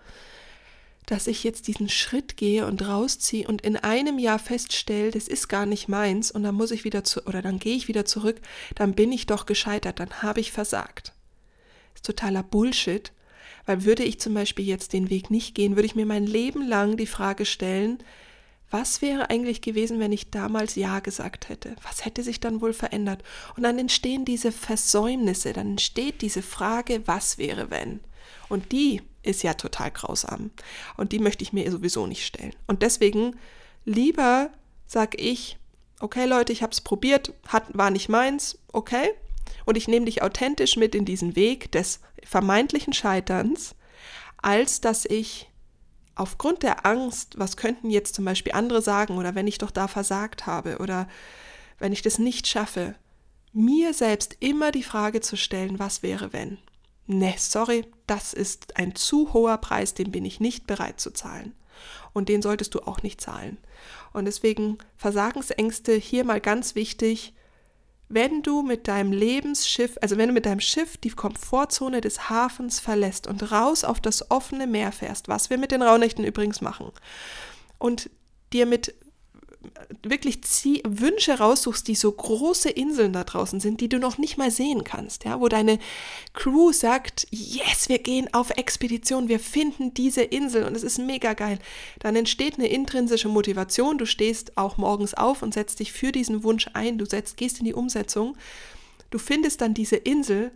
dass 1.06 1.26
ich 1.26 1.42
jetzt 1.42 1.66
diesen 1.66 1.88
Schritt 1.88 2.36
gehe 2.36 2.66
und 2.66 2.86
rausziehe 2.86 3.48
und 3.48 3.62
in 3.62 3.76
einem 3.76 4.20
Jahr 4.20 4.38
feststelle, 4.38 5.10
das 5.10 5.26
ist 5.26 5.48
gar 5.48 5.66
nicht 5.66 5.88
meins 5.88 6.30
und 6.30 6.44
dann 6.44 6.54
muss 6.54 6.70
ich 6.70 6.84
wieder 6.84 7.02
zu 7.02 7.26
oder 7.26 7.42
dann 7.42 7.58
gehe 7.58 7.74
ich 7.74 7.88
wieder 7.88 8.04
zurück, 8.04 8.40
dann 8.76 8.94
bin 8.94 9.10
ich 9.10 9.26
doch 9.26 9.44
gescheitert, 9.44 9.98
dann 9.98 10.22
habe 10.22 10.38
ich 10.38 10.52
versagt. 10.52 11.12
Das 11.92 11.96
ist 11.96 12.06
totaler 12.06 12.44
Bullshit, 12.44 13.10
weil 13.66 13.84
würde 13.84 14.04
ich 14.04 14.20
zum 14.20 14.34
Beispiel 14.34 14.66
jetzt 14.66 14.92
den 14.92 15.10
Weg 15.10 15.30
nicht 15.30 15.54
gehen, 15.54 15.76
würde 15.76 15.86
ich 15.86 15.94
mir 15.94 16.06
mein 16.06 16.26
Leben 16.26 16.66
lang 16.66 16.96
die 16.96 17.06
Frage 17.06 17.44
stellen, 17.44 17.98
was 18.70 19.02
wäre 19.02 19.30
eigentlich 19.30 19.62
gewesen, 19.62 19.98
wenn 19.98 20.12
ich 20.12 20.30
damals 20.30 20.76
Ja 20.76 21.00
gesagt 21.00 21.48
hätte? 21.48 21.74
Was 21.82 22.04
hätte 22.04 22.22
sich 22.22 22.38
dann 22.38 22.60
wohl 22.60 22.72
verändert? 22.72 23.24
Und 23.56 23.64
dann 23.64 23.78
entstehen 23.78 24.24
diese 24.24 24.52
Versäumnisse, 24.52 25.52
dann 25.52 25.72
entsteht 25.72 26.22
diese 26.22 26.42
Frage, 26.42 27.02
was 27.06 27.36
wäre 27.36 27.70
wenn? 27.70 28.00
Und 28.48 28.70
die 28.70 29.02
ist 29.22 29.42
ja 29.42 29.54
total 29.54 29.90
grausam. 29.90 30.50
Und 30.96 31.12
die 31.12 31.18
möchte 31.18 31.42
ich 31.42 31.52
mir 31.52 31.70
sowieso 31.70 32.06
nicht 32.06 32.24
stellen. 32.24 32.54
Und 32.68 32.82
deswegen 32.82 33.36
lieber 33.84 34.50
sag 34.86 35.20
ich, 35.20 35.58
okay 36.00 36.26
Leute, 36.26 36.52
ich 36.52 36.62
habe 36.62 36.72
es 36.72 36.80
probiert, 36.80 37.32
hat, 37.48 37.64
war 37.76 37.90
nicht 37.90 38.08
meins, 38.08 38.58
okay. 38.72 39.10
Und 39.64 39.76
ich 39.76 39.88
nehme 39.88 40.06
dich 40.06 40.22
authentisch 40.22 40.76
mit 40.76 40.94
in 40.94 41.04
diesen 41.04 41.36
Weg 41.36 41.72
des 41.72 42.00
vermeintlichen 42.24 42.92
Scheiterns, 42.92 43.74
als 44.38 44.80
dass 44.80 45.04
ich 45.04 45.50
aufgrund 46.14 46.62
der 46.62 46.86
Angst, 46.86 47.38
was 47.38 47.56
könnten 47.56 47.90
jetzt 47.90 48.14
zum 48.14 48.24
Beispiel 48.24 48.52
andere 48.52 48.82
sagen 48.82 49.16
oder 49.16 49.34
wenn 49.34 49.46
ich 49.46 49.58
doch 49.58 49.70
da 49.70 49.88
versagt 49.88 50.46
habe 50.46 50.78
oder 50.78 51.08
wenn 51.78 51.92
ich 51.92 52.02
das 52.02 52.18
nicht 52.18 52.46
schaffe, 52.46 52.94
mir 53.52 53.94
selbst 53.94 54.36
immer 54.40 54.70
die 54.70 54.82
Frage 54.82 55.20
zu 55.20 55.36
stellen, 55.36 55.78
was 55.78 56.02
wäre 56.02 56.32
wenn? 56.32 56.58
Ne, 57.06 57.34
sorry, 57.38 57.86
das 58.06 58.32
ist 58.32 58.76
ein 58.76 58.94
zu 58.94 59.32
hoher 59.32 59.56
Preis, 59.58 59.94
den 59.94 60.12
bin 60.12 60.24
ich 60.24 60.40
nicht 60.40 60.66
bereit 60.66 61.00
zu 61.00 61.10
zahlen. 61.10 61.54
Und 62.12 62.28
den 62.28 62.42
solltest 62.42 62.74
du 62.74 62.80
auch 62.80 63.02
nicht 63.02 63.20
zahlen. 63.20 63.56
Und 64.12 64.26
deswegen 64.26 64.78
Versagensängste 64.96 65.94
hier 65.94 66.24
mal 66.24 66.40
ganz 66.40 66.74
wichtig, 66.74 67.32
wenn 68.10 68.42
du 68.42 68.62
mit 68.62 68.88
deinem 68.88 69.12
Lebensschiff, 69.12 69.96
also 70.02 70.18
wenn 70.18 70.28
du 70.28 70.34
mit 70.34 70.44
deinem 70.44 70.60
Schiff 70.60 70.96
die 70.96 71.10
Komfortzone 71.10 72.00
des 72.00 72.28
Hafens 72.28 72.80
verlässt 72.80 73.28
und 73.28 73.52
raus 73.52 73.84
auf 73.84 74.00
das 74.00 74.32
offene 74.32 74.66
Meer 74.66 74.90
fährst, 74.90 75.28
was 75.28 75.48
wir 75.48 75.58
mit 75.58 75.70
den 75.70 75.80
Raunächten 75.80 76.24
übrigens 76.24 76.60
machen, 76.60 76.90
und 77.78 78.10
dir 78.52 78.66
mit 78.66 78.94
wirklich 80.02 80.42
zieh, 80.42 80.82
Wünsche 80.86 81.38
raussuchst, 81.38 81.86
die 81.86 81.94
so 81.94 82.10
große 82.10 82.70
Inseln 82.70 83.12
da 83.12 83.24
draußen 83.24 83.60
sind, 83.60 83.80
die 83.80 83.88
du 83.88 83.98
noch 83.98 84.16
nicht 84.16 84.38
mal 84.38 84.50
sehen 84.50 84.84
kannst, 84.84 85.24
ja, 85.24 85.40
wo 85.40 85.48
deine 85.48 85.78
Crew 86.32 86.72
sagt, 86.72 87.26
yes, 87.30 87.88
wir 87.88 87.98
gehen 87.98 88.32
auf 88.32 88.50
Expedition, 88.50 89.28
wir 89.28 89.38
finden 89.38 89.92
diese 89.92 90.22
Insel 90.22 90.64
und 90.64 90.74
es 90.74 90.82
ist 90.82 90.98
mega 90.98 91.34
geil. 91.34 91.58
Dann 91.98 92.16
entsteht 92.16 92.58
eine 92.58 92.68
intrinsische 92.68 93.28
Motivation, 93.28 93.98
du 93.98 94.06
stehst 94.06 94.56
auch 94.56 94.78
morgens 94.78 95.14
auf 95.14 95.42
und 95.42 95.52
setzt 95.52 95.80
dich 95.80 95.92
für 95.92 96.12
diesen 96.12 96.42
Wunsch 96.42 96.68
ein, 96.72 96.96
du 96.96 97.04
setzt, 97.04 97.36
gehst 97.36 97.58
in 97.58 97.66
die 97.66 97.74
Umsetzung, 97.74 98.36
du 99.10 99.18
findest 99.18 99.60
dann 99.60 99.74
diese 99.74 99.96
Insel, 99.96 100.52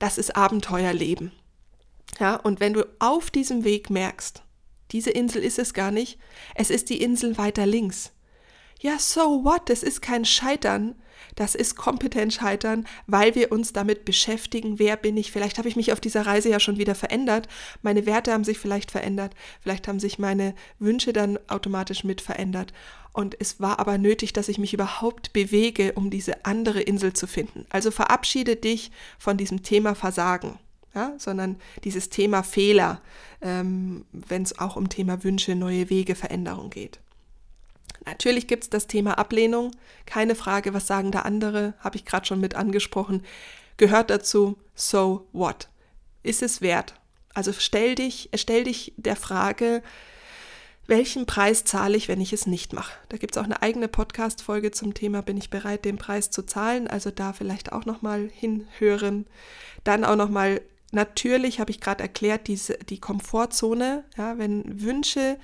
das 0.00 0.18
ist 0.18 0.36
Abenteuerleben. 0.36 1.30
Ja, 2.18 2.36
und 2.36 2.58
wenn 2.58 2.72
du 2.72 2.86
auf 2.98 3.30
diesem 3.30 3.62
Weg 3.62 3.90
merkst, 3.90 4.42
diese 4.90 5.10
Insel 5.10 5.42
ist 5.42 5.58
es 5.58 5.74
gar 5.74 5.92
nicht, 5.92 6.18
es 6.54 6.70
ist 6.70 6.90
die 6.90 7.00
Insel 7.00 7.38
weiter 7.38 7.66
links 7.66 8.12
ja, 8.80 8.98
so 8.98 9.44
what? 9.44 9.68
Das 9.68 9.82
ist 9.82 10.02
kein 10.02 10.24
Scheitern. 10.24 10.94
Das 11.38 11.54
ist 11.54 11.76
kompetent 11.76 12.34
scheitern, 12.34 12.84
weil 13.06 13.36
wir 13.36 13.52
uns 13.52 13.72
damit 13.72 14.04
beschäftigen, 14.04 14.80
wer 14.80 14.96
bin 14.96 15.16
ich. 15.16 15.30
Vielleicht 15.30 15.58
habe 15.58 15.68
ich 15.68 15.76
mich 15.76 15.92
auf 15.92 16.00
dieser 16.00 16.26
Reise 16.26 16.48
ja 16.48 16.58
schon 16.58 16.78
wieder 16.78 16.96
verändert. 16.96 17.46
Meine 17.80 18.06
Werte 18.06 18.32
haben 18.32 18.42
sich 18.42 18.58
vielleicht 18.58 18.90
verändert. 18.90 19.34
Vielleicht 19.60 19.86
haben 19.86 20.00
sich 20.00 20.18
meine 20.18 20.54
Wünsche 20.80 21.12
dann 21.12 21.38
automatisch 21.46 22.02
mit 22.02 22.20
verändert. 22.20 22.72
Und 23.12 23.36
es 23.38 23.60
war 23.60 23.78
aber 23.78 23.98
nötig, 23.98 24.32
dass 24.32 24.48
ich 24.48 24.58
mich 24.58 24.74
überhaupt 24.74 25.32
bewege, 25.32 25.92
um 25.92 26.10
diese 26.10 26.44
andere 26.44 26.80
Insel 26.80 27.12
zu 27.12 27.28
finden. 27.28 27.66
Also 27.70 27.92
verabschiede 27.92 28.56
dich 28.56 28.90
von 29.18 29.36
diesem 29.36 29.62
Thema 29.62 29.94
Versagen. 29.94 30.58
Ja, 30.94 31.12
sondern 31.18 31.56
dieses 31.84 32.08
Thema 32.08 32.42
Fehler, 32.42 33.00
ähm, 33.42 34.06
wenn 34.10 34.42
es 34.42 34.58
auch 34.58 34.74
um 34.74 34.88
Thema 34.88 35.22
Wünsche, 35.22 35.54
neue 35.54 35.90
Wege, 35.90 36.14
Veränderung 36.14 36.70
geht. 36.70 36.98
Natürlich 38.06 38.46
gibt 38.46 38.64
es 38.64 38.70
das 38.70 38.86
Thema 38.86 39.18
Ablehnung, 39.18 39.72
keine 40.06 40.34
Frage, 40.34 40.74
was 40.74 40.86
sagen 40.86 41.10
da 41.10 41.20
andere, 41.20 41.74
habe 41.80 41.96
ich 41.96 42.04
gerade 42.04 42.26
schon 42.26 42.40
mit 42.40 42.54
angesprochen, 42.54 43.24
gehört 43.76 44.10
dazu, 44.10 44.58
so 44.74 45.26
what? 45.32 45.68
Ist 46.22 46.42
es 46.42 46.60
wert? 46.60 46.94
Also 47.34 47.52
stell 47.52 47.94
dich, 47.94 48.30
stell 48.34 48.64
dich 48.64 48.92
der 48.96 49.16
Frage, 49.16 49.82
welchen 50.88 51.26
Preis 51.26 51.64
zahle 51.64 51.98
ich, 51.98 52.08
wenn 52.08 52.20
ich 52.20 52.32
es 52.32 52.46
nicht 52.46 52.72
mache? 52.72 52.94
Da 53.10 53.18
gibt 53.18 53.36
es 53.36 53.38
auch 53.38 53.44
eine 53.44 53.60
eigene 53.60 53.88
Podcast-Folge 53.88 54.70
zum 54.70 54.94
Thema, 54.94 55.20
bin 55.20 55.36
ich 55.36 55.50
bereit, 55.50 55.84
den 55.84 55.98
Preis 55.98 56.30
zu 56.30 56.42
zahlen? 56.42 56.88
Also 56.88 57.10
da 57.10 57.34
vielleicht 57.34 57.72
auch 57.72 57.84
nochmal 57.84 58.30
hinhören. 58.32 59.26
Dann 59.84 60.02
auch 60.02 60.16
nochmal, 60.16 60.62
natürlich 60.90 61.60
habe 61.60 61.70
ich 61.70 61.80
gerade 61.80 62.02
erklärt, 62.02 62.48
diese, 62.48 62.78
die 62.78 63.00
Komfortzone, 63.00 64.04
ja, 64.16 64.38
wenn 64.38 64.80
Wünsche 64.80 65.38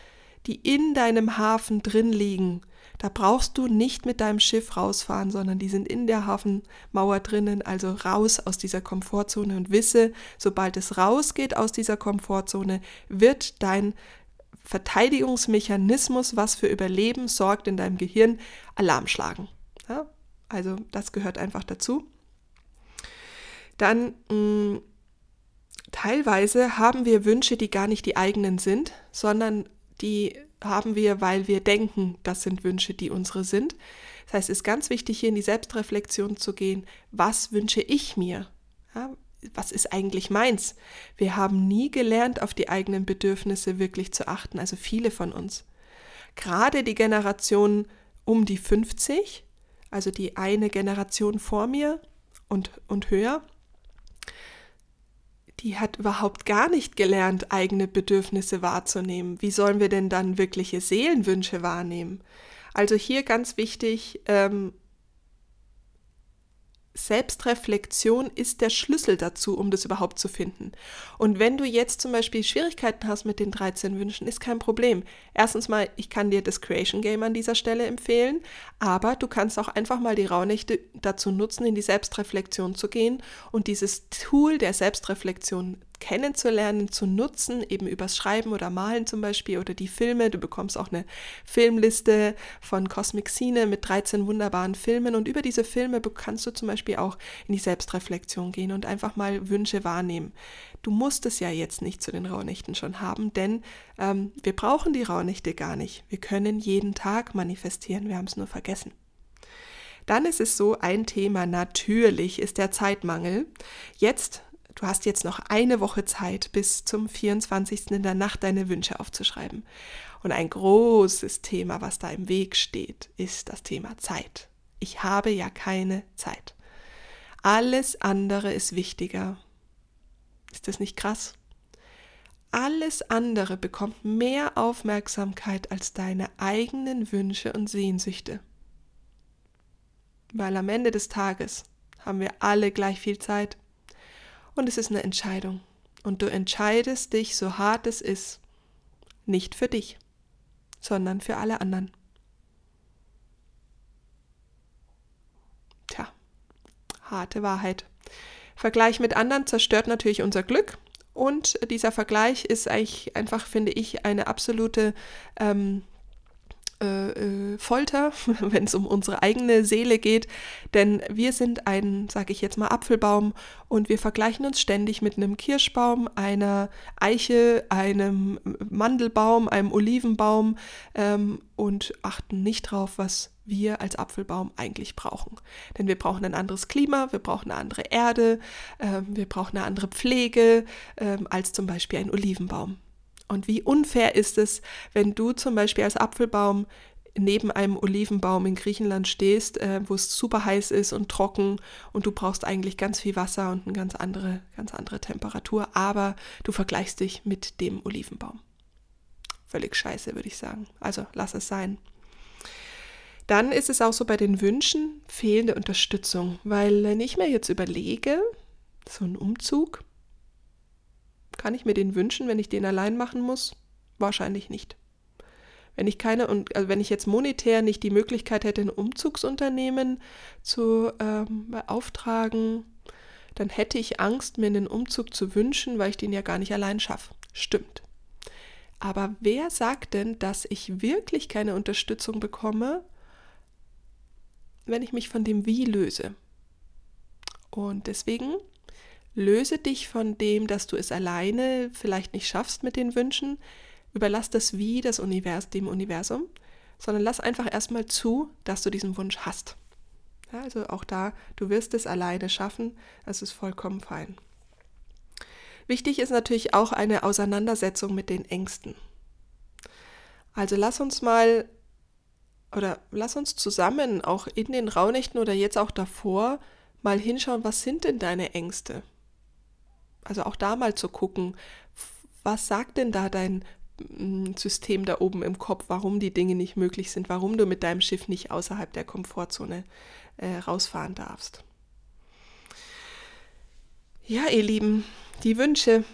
die 0.47 0.57
in 0.57 0.95
deinem 0.95 1.39
Hafen 1.39 1.83
drin 1.83 2.13
liegen. 2.13 2.61
Da 2.99 3.11
brauchst 3.13 3.59
du 3.59 3.67
nicht 3.67 4.07
mit 4.07 4.21
deinem 4.21 4.41
Schiff 4.41 4.77
rausfahren, 4.77 5.31
sondern 5.31 5.59
die 5.59 5.69
sind 5.69 5.89
in 5.89 6.07
der 6.07 6.27
Hafenmauer 6.27 7.21
drinnen, 7.21 7.63
also 7.63 7.93
raus 7.93 8.41
aus 8.41 8.57
dieser 8.57 8.81
Komfortzone 8.81 9.57
und 9.57 9.71
wisse, 9.71 10.13
sobald 10.39 10.77
es 10.77 10.97
rausgeht 10.97 11.57
aus 11.57 11.73
dieser 11.73 11.97
Komfortzone, 11.97 12.81
wird 13.09 13.63
dein 13.63 13.95
Verteidigungsmechanismus, 14.65 16.37
was 16.37 16.55
für 16.55 16.69
Überleben 16.69 17.29
sorgt 17.29 17.69
in 17.69 17.77
deinem 17.77 17.99
Gehirn, 17.99 18.39
Alarm 18.77 19.07
schlagen. 19.07 19.49
Ja, 19.89 20.07
also 20.49 20.77
das 20.91 21.13
gehört 21.13 21.37
einfach 21.37 21.65
dazu. 21.65 22.07
Dann 23.77 24.15
mh, 24.31 24.35
mm, 24.35 24.83
teilweise 25.93 26.79
haben 26.79 27.05
wir 27.05 27.25
Wünsche, 27.25 27.57
die 27.57 27.71
gar 27.71 27.89
nicht 27.89 28.07
die 28.07 28.17
eigenen 28.17 28.59
sind, 28.59 28.93
sondern 29.13 29.69
die 30.01 30.37
haben 30.63 30.95
wir, 30.95 31.21
weil 31.21 31.47
wir 31.47 31.61
denken, 31.61 32.17
das 32.23 32.43
sind 32.43 32.65
Wünsche, 32.65 32.95
die 32.95 33.11
unsere 33.11 33.45
sind. 33.45 33.77
Das 34.27 34.35
heißt, 34.35 34.51
es 34.51 34.59
ist 34.59 34.65
ganz 34.65 34.91
wichtig, 34.91 35.21
hier 35.21 35.29
in 35.29 35.35
die 35.35 35.43
Selbstreflexion 35.43 36.37
zu 36.37 36.55
gehen. 36.55 36.87
Was 37.13 37.53
wünsche 37.53 37.83
ich 37.83 38.17
mir? 38.17 38.49
Ja, 38.95 39.15
was 39.53 39.73
ist 39.73 39.93
eigentlich 39.93 40.31
meins? 40.31 40.75
Wir 41.17 41.37
haben 41.37 41.69
nie 41.69 41.91
gelernt, 41.91 42.41
auf 42.41 42.55
die 42.55 42.69
eigenen 42.69 43.05
Bedürfnisse 43.05 43.79
wirklich 43.79 44.13
zu 44.13 44.27
achten, 44.29 44.59
also 44.59 44.77
viele 44.77 45.11
von 45.11 45.33
uns. 45.33 45.65
Gerade 46.37 46.83
die 46.83 46.95
Generation 46.95 47.87
um 48.25 48.47
die 48.47 48.57
50, 48.57 49.45
also 49.91 50.11
die 50.11 50.37
eine 50.37 50.71
Generation 50.71 51.39
vor 51.39 51.67
mir 51.67 52.01
und, 52.49 52.71
und 52.89 53.11
höher, 53.11 53.45
die 55.65 55.79
hat 55.79 55.97
überhaupt 55.97 56.45
gar 56.45 56.69
nicht 56.69 56.95
gelernt, 56.95 57.51
eigene 57.51 57.89
Bedürfnisse 57.89 58.61
wahrzunehmen. 58.61 59.41
Wie 59.41 59.51
sollen 59.51 59.81
wir 59.81 59.89
denn 59.89 60.11
dann 60.11 60.37
wirkliche 60.37 60.83
Seelenwünsche 60.83 61.63
wahrnehmen? 61.63 62.21
Also 62.75 62.97
hier 62.97 63.23
ganz 63.23 63.57
wichtig, 63.57 64.21
ähm, 64.27 64.75
Selbstreflexion 66.97 68.31
ist 68.35 68.61
der 68.61 68.71
Schlüssel 68.71 69.17
dazu, 69.17 69.59
um 69.59 69.73
das 69.73 69.85
überhaupt 69.85 70.19
zu 70.19 70.29
finden. 70.29 70.71
Und 71.19 71.41
wenn 71.41 71.59
du 71.59 71.65
jetzt 71.65 72.01
zum 72.01 72.13
Beispiel 72.13 72.45
Schwierigkeiten 72.45 73.09
hast 73.09 73.25
mit 73.25 73.41
den 73.41 73.51
13 73.51 73.99
Wünschen, 73.99 74.29
ist 74.29 74.39
kein 74.39 74.61
Problem. 74.61 75.03
Erstens 75.35 75.69
mal, 75.69 75.91
ich 75.97 76.09
kann 76.09 76.31
dir 76.31 76.41
das 76.41 76.61
Creation 76.61 77.03
Game 77.03 77.25
an 77.25 77.35
dieser 77.35 77.57
Stelle 77.57 77.87
empfehlen, 77.87 78.41
aber 78.79 79.17
du 79.17 79.27
kannst 79.27 79.59
auch 79.59 79.69
einfach 79.69 79.99
mal 79.99 80.15
die 80.15 80.27
Rauhnächte 80.27 80.79
dazu 80.95 81.33
nutzen, 81.33 81.67
in 81.67 81.75
die 81.75 81.83
Selbstreflexion 81.83 82.77
zu 82.77 82.89
gehen 82.89 83.23
und 83.51 83.67
dieses 83.67 84.09
Tool 84.11 84.59
der 84.59 84.73
Selbstreflexion 84.73 85.79
kennenzulernen, 86.05 86.93
zu 86.93 87.07
nutzen, 87.07 87.65
eben 87.67 87.87
übers 87.87 88.15
Schreiben 88.15 88.53
oder 88.53 88.69
Malen 88.69 89.07
zum 89.07 89.23
Beispiel 89.23 89.57
oder 89.57 89.73
die 89.73 89.89
Filme. 89.89 90.29
Du 90.29 90.37
bekommst 90.37 90.77
auch 90.77 90.93
eine 90.93 91.07
Filmliste 91.47 92.35
von 92.61 92.91
Cosmic 92.91 93.31
Scene 93.31 93.65
mit 93.65 93.89
13 93.89 94.27
wunderbaren 94.27 94.75
Filmen 94.75 95.15
und 95.15 95.29
über 95.29 95.41
diese 95.41 95.65
Filme 95.65 96.03
kannst 96.03 96.45
du 96.45 96.51
zum 96.51 96.69
Beispiel 96.69 96.97
auch 96.97 97.17
in 97.49 97.55
die 97.55 97.59
Selbstreflexion 97.59 98.53
gehen 98.53 98.73
und 98.73 98.85
einfach 98.85 99.17
mal 99.17 99.49
Wünsche 99.49 99.83
wahrnehmen. 99.83 100.35
Du 100.83 100.91
musst 100.91 101.25
es 101.25 101.41
ja 101.41 101.49
jetzt 101.49 101.81
nicht 101.81 102.03
zu 102.03 102.13
den 102.13 102.27
Rauhnächten 102.27 102.75
schon 102.75 103.01
haben, 103.01 103.33
denn 103.33 103.63
ähm, 103.97 104.33
wir 104.43 104.55
brauchen 104.55 104.93
die 104.93 105.05
Rauhnächte 105.05 105.55
gar 105.55 105.75
nicht. 105.75 106.05
Wir 106.11 106.19
können 106.19 106.59
jeden 106.59 106.95
Tag 106.95 107.35
manifestieren, 107.35 108.09
wir 108.09 108.19
haben 108.19 108.27
es 108.27 108.37
nur 108.37 108.47
vergessen. 108.47 108.93
Dann 110.05 110.27
ist 110.27 110.43
es 110.43 110.59
so 110.59 110.79
ein 110.81 111.07
Thema, 111.07 111.47
natürlich 111.47 112.43
ist 112.43 112.59
der 112.59 112.71
Zeitmangel. 112.71 113.47
Jetzt 113.97 114.43
Du 114.85 114.91
hast 114.91 115.07
jetzt 115.07 115.25
noch 115.25 115.39
eine 115.39 115.81
Woche 115.81 116.05
Zeit, 116.05 116.53
bis 116.53 116.85
zum 116.85 117.09
24. 117.09 117.91
in 117.91 118.03
der 118.03 118.13
Nacht 118.13 118.43
deine 118.43 118.69
Wünsche 118.69 119.01
aufzuschreiben. 119.01 119.65
Und 120.23 120.31
ein 120.31 120.51
großes 120.51 121.41
Thema, 121.41 121.81
was 121.81 121.99
da 121.99 122.11
im 122.11 122.29
Weg 122.29 122.55
steht, 122.55 123.09
ist 123.17 123.49
das 123.49 123.63
Thema 123.63 123.97
Zeit. 123.97 124.51
Ich 124.81 125.03
habe 125.03 125.31
ja 125.31 125.49
keine 125.49 126.03
Zeit. 126.17 126.55
Alles 127.43 127.99
andere 128.03 128.53
ist 128.53 128.77
wichtiger. 128.77 129.39
Ist 130.53 130.69
das 130.69 130.81
nicht 130.81 130.99
krass? 130.99 131.33
Alles 132.51 133.09
andere 133.09 133.57
bekommt 133.57 134.05
mehr 134.05 134.59
Aufmerksamkeit 134.59 135.73
als 135.73 135.95
deine 135.95 136.29
eigenen 136.37 137.11
Wünsche 137.11 137.55
und 137.55 137.71
Sehnsüchte. 137.71 138.41
Weil 140.35 140.55
am 140.59 140.69
Ende 140.69 140.91
des 140.91 141.09
Tages 141.09 141.63
haben 142.01 142.21
wir 142.21 142.35
alle 142.41 142.71
gleich 142.71 143.01
viel 143.01 143.19
Zeit 143.19 143.57
und 144.55 144.69
es 144.69 144.79
ist 144.79 144.91
eine 144.91 145.03
Entscheidung. 145.03 145.61
Und 146.03 146.23
du 146.23 146.31
entscheidest 146.31 147.13
dich, 147.13 147.37
so 147.37 147.59
hart 147.59 147.87
es 147.87 148.01
ist, 148.01 148.41
nicht 149.27 149.55
für 149.55 149.69
dich, 149.69 149.99
sondern 150.81 151.21
für 151.21 151.39
alle 151.39 151.61
anderen. 151.61 151.91
Tja, 155.89 156.09
harte 157.03 157.43
Wahrheit. 157.43 157.87
Vergleich 158.55 159.01
mit 159.01 159.17
anderen 159.17 159.47
zerstört 159.47 159.87
natürlich 159.87 160.23
unser 160.23 160.43
Glück. 160.43 160.79
Und 161.15 161.59
dieser 161.71 161.93
Vergleich 161.93 162.45
ist 162.45 162.69
eigentlich 162.69 163.17
einfach, 163.17 163.47
finde 163.47 163.73
ich, 163.73 164.05
eine 164.05 164.27
absolute 164.27 164.95
ähm, 165.39 165.83
äh, 166.85 167.55
äh, 167.55 167.59
Folter, 167.59 168.13
wenn 168.41 168.65
es 168.65 168.75
um 168.75 168.87
unsere 168.87 169.23
eigene 169.23 169.65
Seele 169.65 169.99
geht, 169.99 170.29
denn 170.75 171.03
wir 171.11 171.33
sind 171.33 171.67
ein, 171.67 172.09
sage 172.09 172.33
ich 172.33 172.41
jetzt 172.41 172.59
mal, 172.59 172.69
Apfelbaum 172.69 173.33
und 173.69 173.89
wir 173.89 173.99
vergleichen 173.99 174.47
uns 174.47 174.61
ständig 174.61 175.03
mit 175.03 175.17
einem 175.17 175.37
Kirschbaum, 175.37 176.09
einer 176.15 176.69
Eiche, 176.97 177.65
einem 177.71 178.39
Mandelbaum, 178.71 179.49
einem 179.49 179.73
Olivenbaum 179.73 180.59
ähm, 180.95 181.41
und 181.57 181.95
achten 182.03 182.43
nicht 182.43 182.63
drauf, 182.63 182.99
was 182.99 183.31
wir 183.45 183.81
als 183.81 183.97
Apfelbaum 183.97 184.53
eigentlich 184.57 184.97
brauchen. 184.97 185.37
Denn 185.77 185.87
wir 185.87 185.99
brauchen 185.99 186.25
ein 186.25 186.35
anderes 186.35 186.69
Klima, 186.69 187.09
wir 187.11 187.19
brauchen 187.19 187.51
eine 187.51 187.61
andere 187.61 187.83
Erde, 187.91 188.41
äh, 188.79 189.03
wir 189.07 189.29
brauchen 189.29 189.57
eine 189.57 189.67
andere 189.67 189.89
Pflege 189.89 190.65
äh, 190.97 191.19
als 191.31 191.53
zum 191.53 191.67
Beispiel 191.67 191.99
ein 191.99 192.11
Olivenbaum. 192.11 192.79
Und 193.35 193.49
wie 193.49 193.63
unfair 193.63 194.15
ist 194.15 194.39
es, 194.39 194.63
wenn 194.93 195.15
du 195.15 195.33
zum 195.33 195.55
Beispiel 195.55 195.85
als 195.85 195.97
Apfelbaum 195.97 196.67
neben 197.17 197.51
einem 197.51 197.77
Olivenbaum 197.77 198.47
in 198.47 198.55
Griechenland 198.55 199.07
stehst, 199.07 199.59
äh, 199.59 199.81
wo 199.85 199.95
es 199.95 200.17
super 200.17 200.45
heiß 200.45 200.71
ist 200.71 200.93
und 200.93 201.09
trocken 201.09 201.61
und 201.93 202.07
du 202.07 202.13
brauchst 202.13 202.45
eigentlich 202.45 202.77
ganz 202.77 203.01
viel 203.01 203.17
Wasser 203.17 203.53
und 203.53 203.67
eine 203.67 203.73
ganz 203.73 203.95
andere, 203.95 204.41
ganz 204.57 204.75
andere 204.75 205.01
Temperatur, 205.01 205.69
aber 205.75 206.17
du 206.43 206.53
vergleichst 206.53 207.01
dich 207.01 207.25
mit 207.25 207.61
dem 207.61 207.85
Olivenbaum. 207.85 208.41
Völlig 209.47 209.77
scheiße, 209.77 210.15
würde 210.15 210.29
ich 210.29 210.37
sagen. 210.37 210.67
Also 210.81 211.07
lass 211.13 211.35
es 211.35 211.47
sein. 211.47 211.79
Dann 213.27 213.53
ist 213.53 213.71
es 213.71 213.81
auch 213.81 213.93
so 213.93 214.05
bei 214.05 214.17
den 214.17 214.41
Wünschen 214.41 215.01
fehlende 215.07 215.55
Unterstützung, 215.55 216.39
weil 216.45 216.83
wenn 216.83 217.01
ich 217.01 217.17
mir 217.17 217.31
jetzt 217.31 217.49
überlege, 217.49 218.21
so 218.89 219.05
ein 219.05 219.17
Umzug, 219.17 219.83
kann 221.45 221.55
ich 221.55 221.67
mir 221.67 221.75
den 221.75 221.95
wünschen, 221.95 222.27
wenn 222.27 222.39
ich 222.39 222.49
den 222.49 222.65
allein 222.65 222.97
machen 222.97 223.21
muss? 223.21 223.55
Wahrscheinlich 223.99 224.49
nicht. 224.49 224.77
Wenn 225.77 225.87
ich 225.87 225.99
keine 225.99 226.27
und 226.27 226.57
also 226.57 226.69
wenn 226.69 226.81
ich 226.81 226.89
jetzt 226.89 227.07
monetär 227.07 227.61
nicht 227.61 227.83
die 227.83 227.91
Möglichkeit 227.91 228.45
hätte, 228.45 228.63
ein 228.63 228.71
Umzugsunternehmen 228.71 230.01
zu 230.41 230.91
ähm, 230.99 231.51
beauftragen, 231.51 232.65
dann 233.35 233.51
hätte 233.51 233.77
ich 233.77 234.01
Angst, 234.01 234.39
mir 234.39 234.47
einen 234.47 234.67
Umzug 234.67 235.13
zu 235.13 235.35
wünschen, 235.35 235.79
weil 235.79 235.91
ich 235.91 235.99
den 235.99 236.15
ja 236.15 236.23
gar 236.23 236.39
nicht 236.39 236.55
allein 236.55 236.81
schaffe. 236.81 237.13
Stimmt. 237.35 237.83
Aber 238.81 239.15
wer 239.21 239.51
sagt 239.51 239.93
denn, 239.93 240.19
dass 240.19 240.47
ich 240.49 240.81
wirklich 240.81 241.29
keine 241.29 241.55
Unterstützung 241.55 242.21
bekomme, 242.21 242.83
wenn 244.65 244.83
ich 244.83 244.95
mich 244.95 245.11
von 245.11 245.25
dem 245.25 245.45
Wie 245.45 245.67
löse? 245.67 246.15
Und 247.51 247.87
deswegen 247.87 248.33
löse 249.15 249.59
dich 249.59 249.89
von 249.89 250.19
dem, 250.19 250.47
dass 250.47 250.67
du 250.67 250.77
es 250.77 250.93
alleine 250.93 251.71
vielleicht 251.73 252.13
nicht 252.13 252.29
schaffst 252.29 252.63
mit 252.63 252.77
den 252.77 252.95
Wünschen, 252.95 253.39
überlass 253.93 254.31
das 254.31 254.59
Wie 254.59 254.81
das 254.81 254.99
Univers 254.99 255.51
dem 255.51 255.69
Universum, 255.69 256.27
sondern 256.79 257.03
lass 257.03 257.21
einfach 257.21 257.53
erstmal 257.53 257.87
zu, 257.87 258.31
dass 258.45 258.63
du 258.63 258.71
diesen 258.71 258.97
Wunsch 258.97 259.19
hast. 259.19 259.57
Ja, 260.33 260.43
also 260.43 260.67
auch 260.67 260.85
da, 260.85 261.13
du 261.37 261.49
wirst 261.49 261.75
es 261.75 261.87
alleine 261.87 262.29
schaffen, 262.29 262.77
das 263.07 263.23
ist 263.23 263.33
vollkommen 263.33 263.81
fein. 263.81 264.17
Wichtig 265.67 265.99
ist 265.99 266.11
natürlich 266.11 266.53
auch 266.53 266.73
eine 266.73 267.05
Auseinandersetzung 267.05 267.95
mit 267.95 268.11
den 268.11 268.25
Ängsten. 268.25 268.75
Also 270.35 270.57
lass 270.57 270.81
uns 270.81 271.01
mal 271.01 271.49
oder 272.55 272.81
lass 272.91 273.17
uns 273.17 273.35
zusammen 273.37 274.01
auch 274.03 274.27
in 274.27 274.53
den 274.53 274.69
Raunächten 274.69 275.21
oder 275.21 275.33
jetzt 275.33 275.59
auch 275.59 275.71
davor 275.71 276.39
mal 276.83 276.99
hinschauen, 276.99 277.45
was 277.45 277.63
sind 277.63 277.85
denn 277.85 277.99
deine 277.99 278.35
Ängste? 278.35 278.83
Also 280.05 280.25
auch 280.25 280.37
da 280.37 280.57
mal 280.57 280.75
zu 280.75 280.89
gucken, 280.89 281.37
was 282.23 282.47
sagt 282.47 282.77
denn 282.77 282.93
da 282.93 283.09
dein 283.09 283.45
System 284.37 284.85
da 284.85 285.01
oben 285.01 285.23
im 285.23 285.39
Kopf, 285.39 285.65
warum 285.69 285.99
die 285.99 286.15
Dinge 286.15 286.35
nicht 286.35 286.57
möglich 286.57 286.91
sind, 286.91 287.09
warum 287.09 287.37
du 287.37 287.45
mit 287.45 287.63
deinem 287.63 287.81
Schiff 287.81 288.09
nicht 288.09 288.31
außerhalb 288.31 288.73
der 288.73 288.85
Komfortzone 288.85 289.65
äh, 290.17 290.37
rausfahren 290.39 290.95
darfst. 290.95 291.43
Ja, 294.07 294.29
ihr 294.29 294.43
Lieben, 294.43 294.85
die 295.25 295.39
Wünsche. 295.39 295.85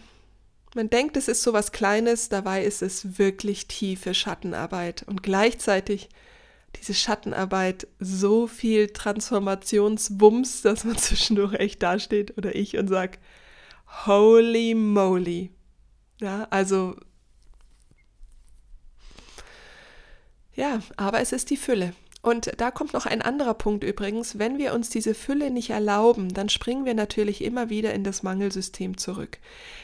Man 0.74 0.90
denkt, 0.90 1.16
es 1.16 1.26
ist 1.26 1.42
so 1.42 1.52
was 1.52 1.72
Kleines, 1.72 2.28
dabei 2.28 2.64
ist 2.64 2.82
es 2.82 3.18
wirklich 3.18 3.66
tiefe 3.66 4.14
Schattenarbeit 4.14 5.04
und 5.06 5.22
gleichzeitig 5.22 6.08
diese 6.76 6.94
Schattenarbeit 6.94 7.88
so 7.98 8.46
viel 8.46 8.88
Transformationswumms, 8.88 10.62
dass 10.62 10.84
man 10.84 10.98
zwischendurch 10.98 11.54
echt 11.54 11.82
dasteht 11.82 12.36
oder 12.36 12.54
ich 12.54 12.76
und 12.76 12.88
sagt, 12.88 13.20
holy 14.06 14.74
moly. 14.74 15.50
Ja, 16.20 16.46
also 16.50 16.96
Ja, 20.60 20.80
aber 20.98 21.20
es 21.20 21.32
ist 21.32 21.48
die 21.48 21.56
Fülle. 21.56 21.94
Und 22.20 22.52
da 22.58 22.70
kommt 22.70 22.92
noch 22.92 23.06
ein 23.06 23.22
anderer 23.22 23.54
Punkt 23.54 23.82
übrigens. 23.82 24.38
Wenn 24.38 24.58
wir 24.58 24.74
uns 24.74 24.90
diese 24.90 25.14
Fülle 25.14 25.50
nicht 25.50 25.70
erlauben, 25.70 26.34
dann 26.34 26.50
springen 26.50 26.84
wir 26.84 26.92
natürlich 26.92 27.42
immer 27.42 27.70
wieder 27.70 27.94
in 27.94 28.04
das 28.04 28.22
Mangelsystem 28.22 28.98
zurück. 28.98 29.38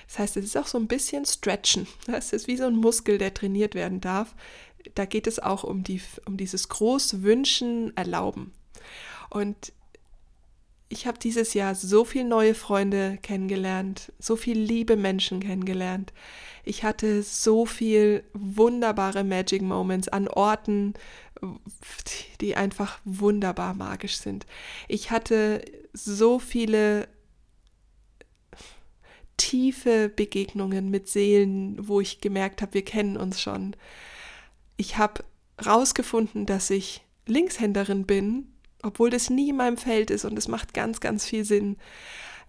Das 0.07 0.19
heißt, 0.19 0.37
es 0.37 0.45
ist 0.45 0.57
auch 0.59 0.67
so 0.67 0.77
ein 0.77 0.87
bisschen 0.87 1.25
Stretchen. 1.25 1.87
Das 2.07 2.35
ist 2.35 2.47
wie 2.47 2.59
so 2.59 2.67
ein 2.67 2.77
Muskel, 2.77 3.17
der 3.17 3.33
trainiert 3.33 3.75
werden 3.75 4.03
darf. 4.03 4.35
Da 4.95 5.07
geht 5.07 5.27
es 5.27 5.39
auch 5.39 5.65
um, 5.65 5.83
die, 5.83 6.03
um 6.27 6.37
dieses 6.37 6.69
Großwünschen 6.69 7.97
erlauben. 7.97 8.53
Und 9.31 9.73
ich 10.89 11.07
habe 11.07 11.19
dieses 11.19 11.55
Jahr 11.55 11.75
so 11.75 12.05
viele 12.05 12.29
neue 12.29 12.55
Freunde 12.55 13.19
kennengelernt, 13.23 14.13
so 14.19 14.37
viele 14.37 14.61
liebe 14.61 14.97
Menschen 14.97 15.41
kennengelernt. 15.41 16.13
Ich 16.65 16.85
hatte 16.85 17.23
so 17.23 17.67
viel 17.67 18.23
wunderbare 18.35 19.25
Magic 19.25 19.63
Moments 19.63 20.09
an 20.09 20.29
Orten, 20.29 20.95
die 22.41 22.57
einfach 22.57 22.99
wunderbar 23.05 23.75
magisch 23.75 24.19
sind. 24.19 24.47
Ich 24.89 25.11
hatte 25.11 25.65
so 25.93 26.39
viele 26.39 27.09
tiefe 29.37 30.09
Begegnungen 30.09 30.91
mit 30.91 31.09
Seelen, 31.09 31.89
wo 31.89 32.01
ich 32.01 32.21
gemerkt 32.21 32.63
habe, 32.63 32.75
wir 32.75 32.85
kennen 32.85 33.17
uns 33.17 33.41
schon. 33.41 33.77
Ich 34.77 34.99
habe 34.99 35.25
rausgefunden, 35.65 36.47
dass 36.47 36.71
ich 36.71 37.03
Linkshänderin 37.27 38.07
bin 38.07 38.56
obwohl 38.83 39.11
das 39.11 39.31
nie 39.31 39.51
in 39.51 39.57
meinem 39.57 39.77
Feld 39.77 40.11
ist 40.11 40.25
und 40.25 40.39
es 40.39 40.49
macht 40.49 40.75
ganz, 40.75 41.01
ganz 41.01 41.27
viel 41.27 41.45
Sinn. 41.45 41.77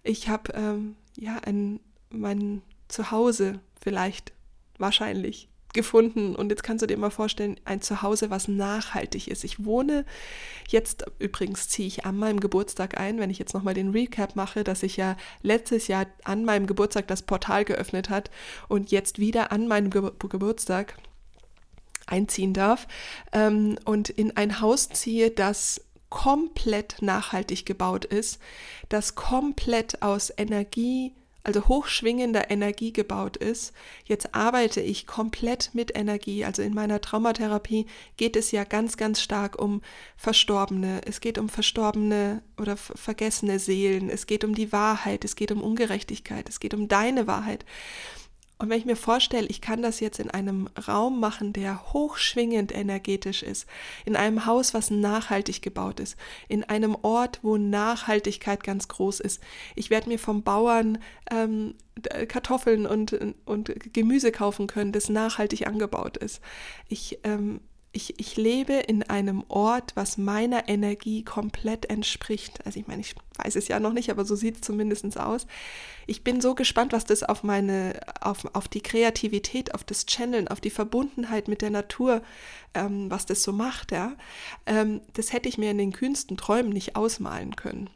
Ich 0.03 0.29
habe 0.29 0.53
ähm, 0.53 0.95
ja 1.17 1.37
ein, 1.45 1.79
mein 2.09 2.61
Zuhause 2.87 3.59
vielleicht 3.79 4.33
wahrscheinlich 4.77 5.49
gefunden 5.73 6.35
und 6.35 6.49
jetzt 6.49 6.63
kannst 6.63 6.81
du 6.81 6.87
dir 6.87 6.97
mal 6.97 7.11
vorstellen, 7.11 7.59
ein 7.65 7.81
Zuhause, 7.81 8.29
was 8.29 8.47
nachhaltig 8.47 9.27
ist. 9.27 9.43
Ich 9.43 9.63
wohne 9.63 10.05
jetzt 10.67 11.05
übrigens 11.19 11.69
ziehe 11.69 11.87
ich 11.87 12.05
an 12.05 12.17
meinem 12.17 12.39
Geburtstag 12.39 12.99
ein, 12.99 13.19
wenn 13.19 13.29
ich 13.29 13.37
jetzt 13.37 13.53
nochmal 13.53 13.73
den 13.73 13.91
Recap 13.91 14.35
mache, 14.35 14.63
dass 14.63 14.83
ich 14.83 14.97
ja 14.97 15.15
letztes 15.43 15.87
Jahr 15.87 16.07
an 16.23 16.45
meinem 16.45 16.67
Geburtstag 16.67 17.07
das 17.07 17.21
Portal 17.21 17.65
geöffnet 17.65 18.09
hat 18.09 18.31
und 18.67 18.91
jetzt 18.91 19.19
wieder 19.19 19.51
an 19.51 19.67
meinem 19.67 19.89
Ge 19.89 20.11
Geburtstag 20.17 20.95
einziehen 22.07 22.53
darf 22.53 22.87
ähm, 23.33 23.77
und 23.85 24.09
in 24.09 24.35
ein 24.35 24.61
Haus 24.61 24.89
ziehe, 24.89 25.29
das 25.29 25.81
komplett 26.09 27.01
nachhaltig 27.01 27.65
gebaut 27.65 28.05
ist, 28.05 28.39
das 28.89 29.15
komplett 29.15 30.01
aus 30.01 30.31
Energie, 30.37 31.13
also 31.43 31.67
hochschwingender 31.67 32.51
Energie 32.51 32.91
gebaut 32.91 33.37
ist. 33.37 33.73
Jetzt 34.03 34.35
arbeite 34.35 34.81
ich 34.81 35.07
komplett 35.07 35.69
mit 35.73 35.95
Energie. 35.95 36.43
Also 36.43 36.61
in 36.61 36.73
meiner 36.73 36.99
Traumatherapie 36.99 37.85
geht 38.17 38.35
es 38.35 38.51
ja 38.51 38.65
ganz, 38.65 38.97
ganz 38.97 39.21
stark 39.21 39.57
um 39.57 39.81
Verstorbene. 40.17 41.01
Es 41.05 41.21
geht 41.21 41.37
um 41.37 41.47
verstorbene 41.47 42.41
oder 42.59 42.75
vergessene 42.75 43.59
Seelen. 43.59 44.09
Es 44.09 44.27
geht 44.27 44.43
um 44.43 44.55
die 44.55 44.73
Wahrheit. 44.73 45.23
Es 45.23 45.37
geht 45.37 45.53
um 45.53 45.63
Ungerechtigkeit. 45.63 46.49
Es 46.49 46.59
geht 46.59 46.73
um 46.73 46.89
deine 46.89 47.27
Wahrheit. 47.27 47.63
Und 48.59 48.69
wenn 48.69 48.79
ich 48.79 48.85
mir 48.85 48.95
vorstelle, 48.95 49.47
ich 49.47 49.61
kann 49.61 49.81
das 49.83 49.99
jetzt 49.99 50.19
in 50.19 50.31
einem 50.31 50.67
Raum 50.87 51.19
machen, 51.19 51.53
der 51.53 51.93
hochschwingend 51.93 52.73
energetisch 52.73 53.43
ist, 53.43 53.67
in 54.05 54.15
einem 54.15 54.45
Haus, 54.47 54.73
was 54.73 54.89
nachhaltig 54.89 55.61
gebaut 55.61 55.99
ist, 55.99 56.17
in 56.47 56.63
einem 56.63 56.95
Ort, 57.03 57.39
wo 57.43 57.57
Nachhaltigkeit 57.57 58.63
ganz 58.63 58.87
groß 58.87 59.19
ist. 59.19 59.41
Ich 59.75 59.89
werde 59.89 60.09
mir 60.09 60.17
vom 60.17 60.41
Bauern 60.41 60.97
ähm, 61.29 61.75
Kartoffeln 62.27 62.87
und, 62.87 63.17
und 63.45 63.93
Gemüse 63.93 64.31
kaufen 64.31 64.67
können, 64.67 64.91
das 64.91 65.09
nachhaltig 65.09 65.67
angebaut 65.67 66.17
ist. 66.17 66.41
Ich 66.87 67.19
ähm, 67.23 67.59
ich, 67.97 68.19
ich 68.19 68.37
lebe 68.37 68.73
in 68.73 69.01
einem 69.01 69.43
Ort, 69.47 69.93
was 69.95 70.19
meiner 70.19 70.69
Energie 70.69 71.23
komplett 71.23 71.89
entspricht. 71.89 72.63
Also 72.63 72.79
ich 72.79 72.85
meine, 72.85 73.01
ich 73.01 73.15
weiß 73.43 73.55
es 73.55 73.67
ja 73.67 73.79
noch 73.79 73.91
nicht, 73.91 74.11
aber 74.11 74.23
so 74.23 74.35
sieht 74.35 74.55
es 74.55 74.61
zumindest 74.61 75.19
aus. 75.19 75.47
Ich 76.05 76.23
bin 76.23 76.39
so 76.39 76.53
gespannt, 76.53 76.93
was 76.93 77.05
das 77.05 77.23
auf 77.23 77.41
meine, 77.41 77.99
auf, 78.21 78.45
auf 78.53 78.67
die 78.67 78.81
Kreativität, 78.81 79.73
auf 79.73 79.83
das 79.83 80.05
Channeln, 80.05 80.47
auf 80.47 80.61
die 80.61 80.69
Verbundenheit 80.69 81.47
mit 81.47 81.63
der 81.63 81.71
Natur, 81.71 82.21
ähm, 82.75 83.09
was 83.09 83.25
das 83.25 83.41
so 83.41 83.51
macht, 83.51 83.91
ja. 83.91 84.15
Ähm, 84.67 85.01
das 85.13 85.33
hätte 85.33 85.49
ich 85.49 85.57
mir 85.57 85.71
in 85.71 85.79
den 85.79 85.91
kühnsten 85.91 86.37
Träumen 86.37 86.71
nicht 86.71 86.95
ausmalen 86.95 87.55
können. 87.55 87.89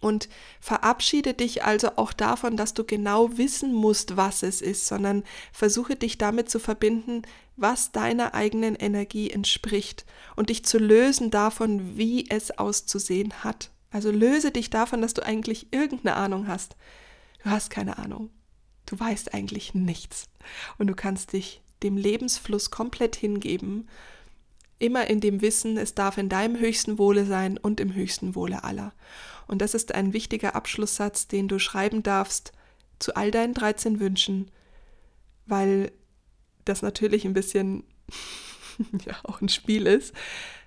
Und 0.00 0.28
verabschiede 0.60 1.32
dich 1.32 1.62
also 1.64 1.90
auch 1.94 2.12
davon, 2.12 2.56
dass 2.56 2.74
du 2.74 2.82
genau 2.82 3.38
wissen 3.38 3.72
musst, 3.72 4.16
was 4.16 4.42
es 4.42 4.60
ist, 4.60 4.86
sondern 4.86 5.22
versuche 5.52 5.94
dich 5.94 6.18
damit 6.18 6.50
zu 6.50 6.58
verbinden, 6.58 7.22
was 7.56 7.92
deiner 7.92 8.34
eigenen 8.34 8.74
Energie 8.74 9.30
entspricht 9.30 10.04
und 10.36 10.50
dich 10.50 10.64
zu 10.64 10.78
lösen 10.78 11.30
davon, 11.30 11.96
wie 11.96 12.28
es 12.30 12.58
auszusehen 12.58 13.44
hat. 13.44 13.70
Also 13.90 14.10
löse 14.10 14.50
dich 14.50 14.70
davon, 14.70 15.02
dass 15.02 15.14
du 15.14 15.24
eigentlich 15.24 15.68
irgendeine 15.70 16.16
Ahnung 16.16 16.48
hast. 16.48 16.76
Du 17.44 17.50
hast 17.50 17.70
keine 17.70 17.98
Ahnung. 17.98 18.30
Du 18.86 18.98
weißt 18.98 19.34
eigentlich 19.34 19.74
nichts. 19.74 20.28
Und 20.78 20.86
du 20.86 20.94
kannst 20.94 21.34
dich 21.34 21.62
dem 21.82 21.96
Lebensfluss 21.96 22.70
komplett 22.70 23.16
hingeben, 23.16 23.88
immer 24.78 25.08
in 25.08 25.20
dem 25.20 25.40
Wissen, 25.40 25.76
es 25.76 25.94
darf 25.94 26.18
in 26.18 26.28
deinem 26.28 26.58
höchsten 26.58 26.98
Wohle 26.98 27.24
sein 27.24 27.56
und 27.58 27.80
im 27.80 27.94
höchsten 27.94 28.34
Wohle 28.34 28.64
aller. 28.64 28.92
Und 29.46 29.62
das 29.62 29.74
ist 29.74 29.94
ein 29.94 30.12
wichtiger 30.12 30.56
Abschlusssatz, 30.56 31.28
den 31.28 31.48
du 31.48 31.58
schreiben 31.58 32.02
darfst 32.02 32.52
zu 32.98 33.14
all 33.14 33.30
deinen 33.30 33.54
13 33.54 34.00
Wünschen, 34.00 34.50
weil 35.46 35.92
das 36.64 36.82
natürlich 36.82 37.24
ein 37.24 37.34
bisschen 37.34 37.84
ja 39.06 39.18
auch 39.24 39.40
ein 39.40 39.48
Spiel 39.48 39.86
ist, 39.86 40.14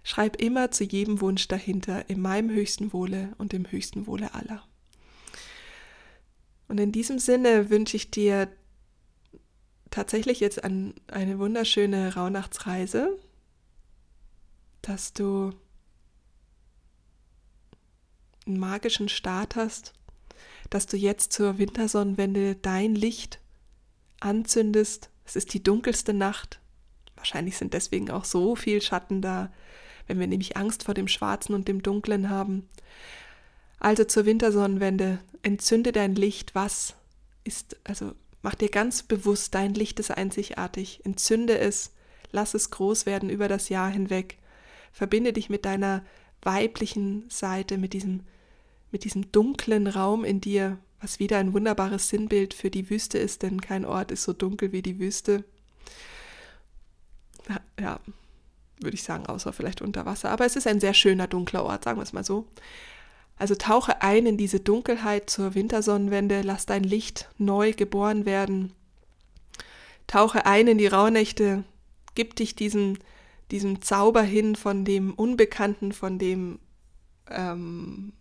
schreib 0.03 0.41
immer 0.41 0.71
zu 0.71 0.83
jedem 0.83 1.21
Wunsch 1.21 1.47
dahinter, 1.47 2.09
in 2.09 2.21
meinem 2.21 2.49
höchsten 2.49 2.93
Wohle 2.93 3.33
und 3.37 3.53
im 3.53 3.69
höchsten 3.71 4.07
Wohle 4.07 4.33
aller. 4.33 4.63
Und 6.67 6.79
in 6.79 6.91
diesem 6.91 7.19
Sinne 7.19 7.69
wünsche 7.69 7.97
ich 7.97 8.11
dir 8.11 8.49
tatsächlich 9.91 10.39
jetzt 10.39 10.63
an 10.63 10.93
eine 11.07 11.39
wunderschöne 11.39 12.15
Rauhnachtsreise, 12.15 13.17
dass 14.81 15.13
du 15.13 15.51
einen 18.45 18.59
magischen 18.59 19.09
Start 19.09 19.55
hast, 19.55 19.93
dass 20.69 20.85
du 20.87 20.97
jetzt 20.97 21.33
zur 21.33 21.57
Wintersonnenwende 21.57 22.55
dein 22.55 22.95
Licht 22.95 23.39
anzündest. 24.19 25.09
Es 25.25 25.35
ist 25.35 25.53
die 25.53 25.63
dunkelste 25.63 26.13
Nacht. 26.13 26.59
Wahrscheinlich 27.15 27.57
sind 27.57 27.73
deswegen 27.73 28.11
auch 28.11 28.25
so 28.25 28.55
viel 28.55 28.81
Schatten 28.81 29.21
da, 29.21 29.51
wenn 30.07 30.19
wir 30.19 30.27
nämlich 30.27 30.55
Angst 30.57 30.83
vor 30.83 30.93
dem 30.93 31.07
Schwarzen 31.07 31.53
und 31.55 31.67
dem 31.67 31.81
Dunklen 31.81 32.29
haben. 32.29 32.67
Also 33.79 34.03
zur 34.03 34.25
Wintersonnenwende, 34.25 35.19
entzünde 35.41 35.91
dein 35.91 36.15
Licht, 36.15 36.55
was 36.55 36.95
ist, 37.43 37.77
also 37.83 38.13
mach 38.41 38.55
dir 38.55 38.69
ganz 38.69 39.03
bewusst, 39.03 39.53
dein 39.55 39.73
Licht 39.73 39.99
ist 39.99 40.11
einzigartig, 40.11 41.01
entzünde 41.03 41.57
es, 41.57 41.91
lass 42.31 42.53
es 42.53 42.71
groß 42.71 43.05
werden 43.05 43.29
über 43.29 43.47
das 43.47 43.69
Jahr 43.69 43.89
hinweg, 43.89 44.37
verbinde 44.91 45.33
dich 45.33 45.49
mit 45.49 45.65
deiner 45.65 46.03
weiblichen 46.41 47.29
Seite, 47.29 47.77
mit 47.77 47.93
diesem, 47.93 48.21
mit 48.91 49.03
diesem 49.03 49.31
dunklen 49.31 49.87
Raum 49.87 50.23
in 50.23 50.41
dir, 50.41 50.77
was 51.01 51.19
wieder 51.19 51.37
ein 51.37 51.53
wunderbares 51.53 52.09
Sinnbild 52.09 52.53
für 52.53 52.69
die 52.69 52.89
Wüste 52.89 53.17
ist, 53.17 53.43
denn 53.43 53.61
kein 53.61 53.85
Ort 53.85 54.11
ist 54.11 54.23
so 54.23 54.33
dunkel 54.33 54.71
wie 54.71 54.81
die 54.81 54.99
Wüste. 54.99 55.43
Ja, 57.79 57.99
würde 58.79 58.95
ich 58.95 59.03
sagen, 59.03 59.25
außer 59.25 59.53
vielleicht 59.53 59.81
unter 59.81 60.05
Wasser. 60.05 60.29
Aber 60.31 60.45
es 60.45 60.55
ist 60.55 60.67
ein 60.67 60.79
sehr 60.79 60.93
schöner 60.93 61.27
dunkler 61.27 61.63
Ort, 61.63 61.83
sagen 61.83 61.99
wir 61.99 62.03
es 62.03 62.13
mal 62.13 62.23
so. 62.23 62.47
Also 63.37 63.55
tauche 63.55 64.01
ein 64.01 64.25
in 64.25 64.37
diese 64.37 64.59
Dunkelheit 64.59 65.29
zur 65.29 65.55
Wintersonnenwende, 65.55 66.41
lass 66.41 66.65
dein 66.65 66.83
Licht 66.83 67.29
neu 67.37 67.73
geboren 67.73 68.25
werden. 68.25 68.73
Tauche 70.07 70.45
ein 70.45 70.67
in 70.67 70.77
die 70.77 70.87
Rauhnächte, 70.87 71.63
gib 72.15 72.35
dich 72.35 72.55
diesem, 72.55 72.97
diesem 73.51 73.81
Zauber 73.81 74.21
hin 74.21 74.55
von 74.55 74.85
dem 74.85 75.13
Unbekannten, 75.13 75.91
von 75.91 76.17
dem 76.17 76.59
ähm, 77.29 78.13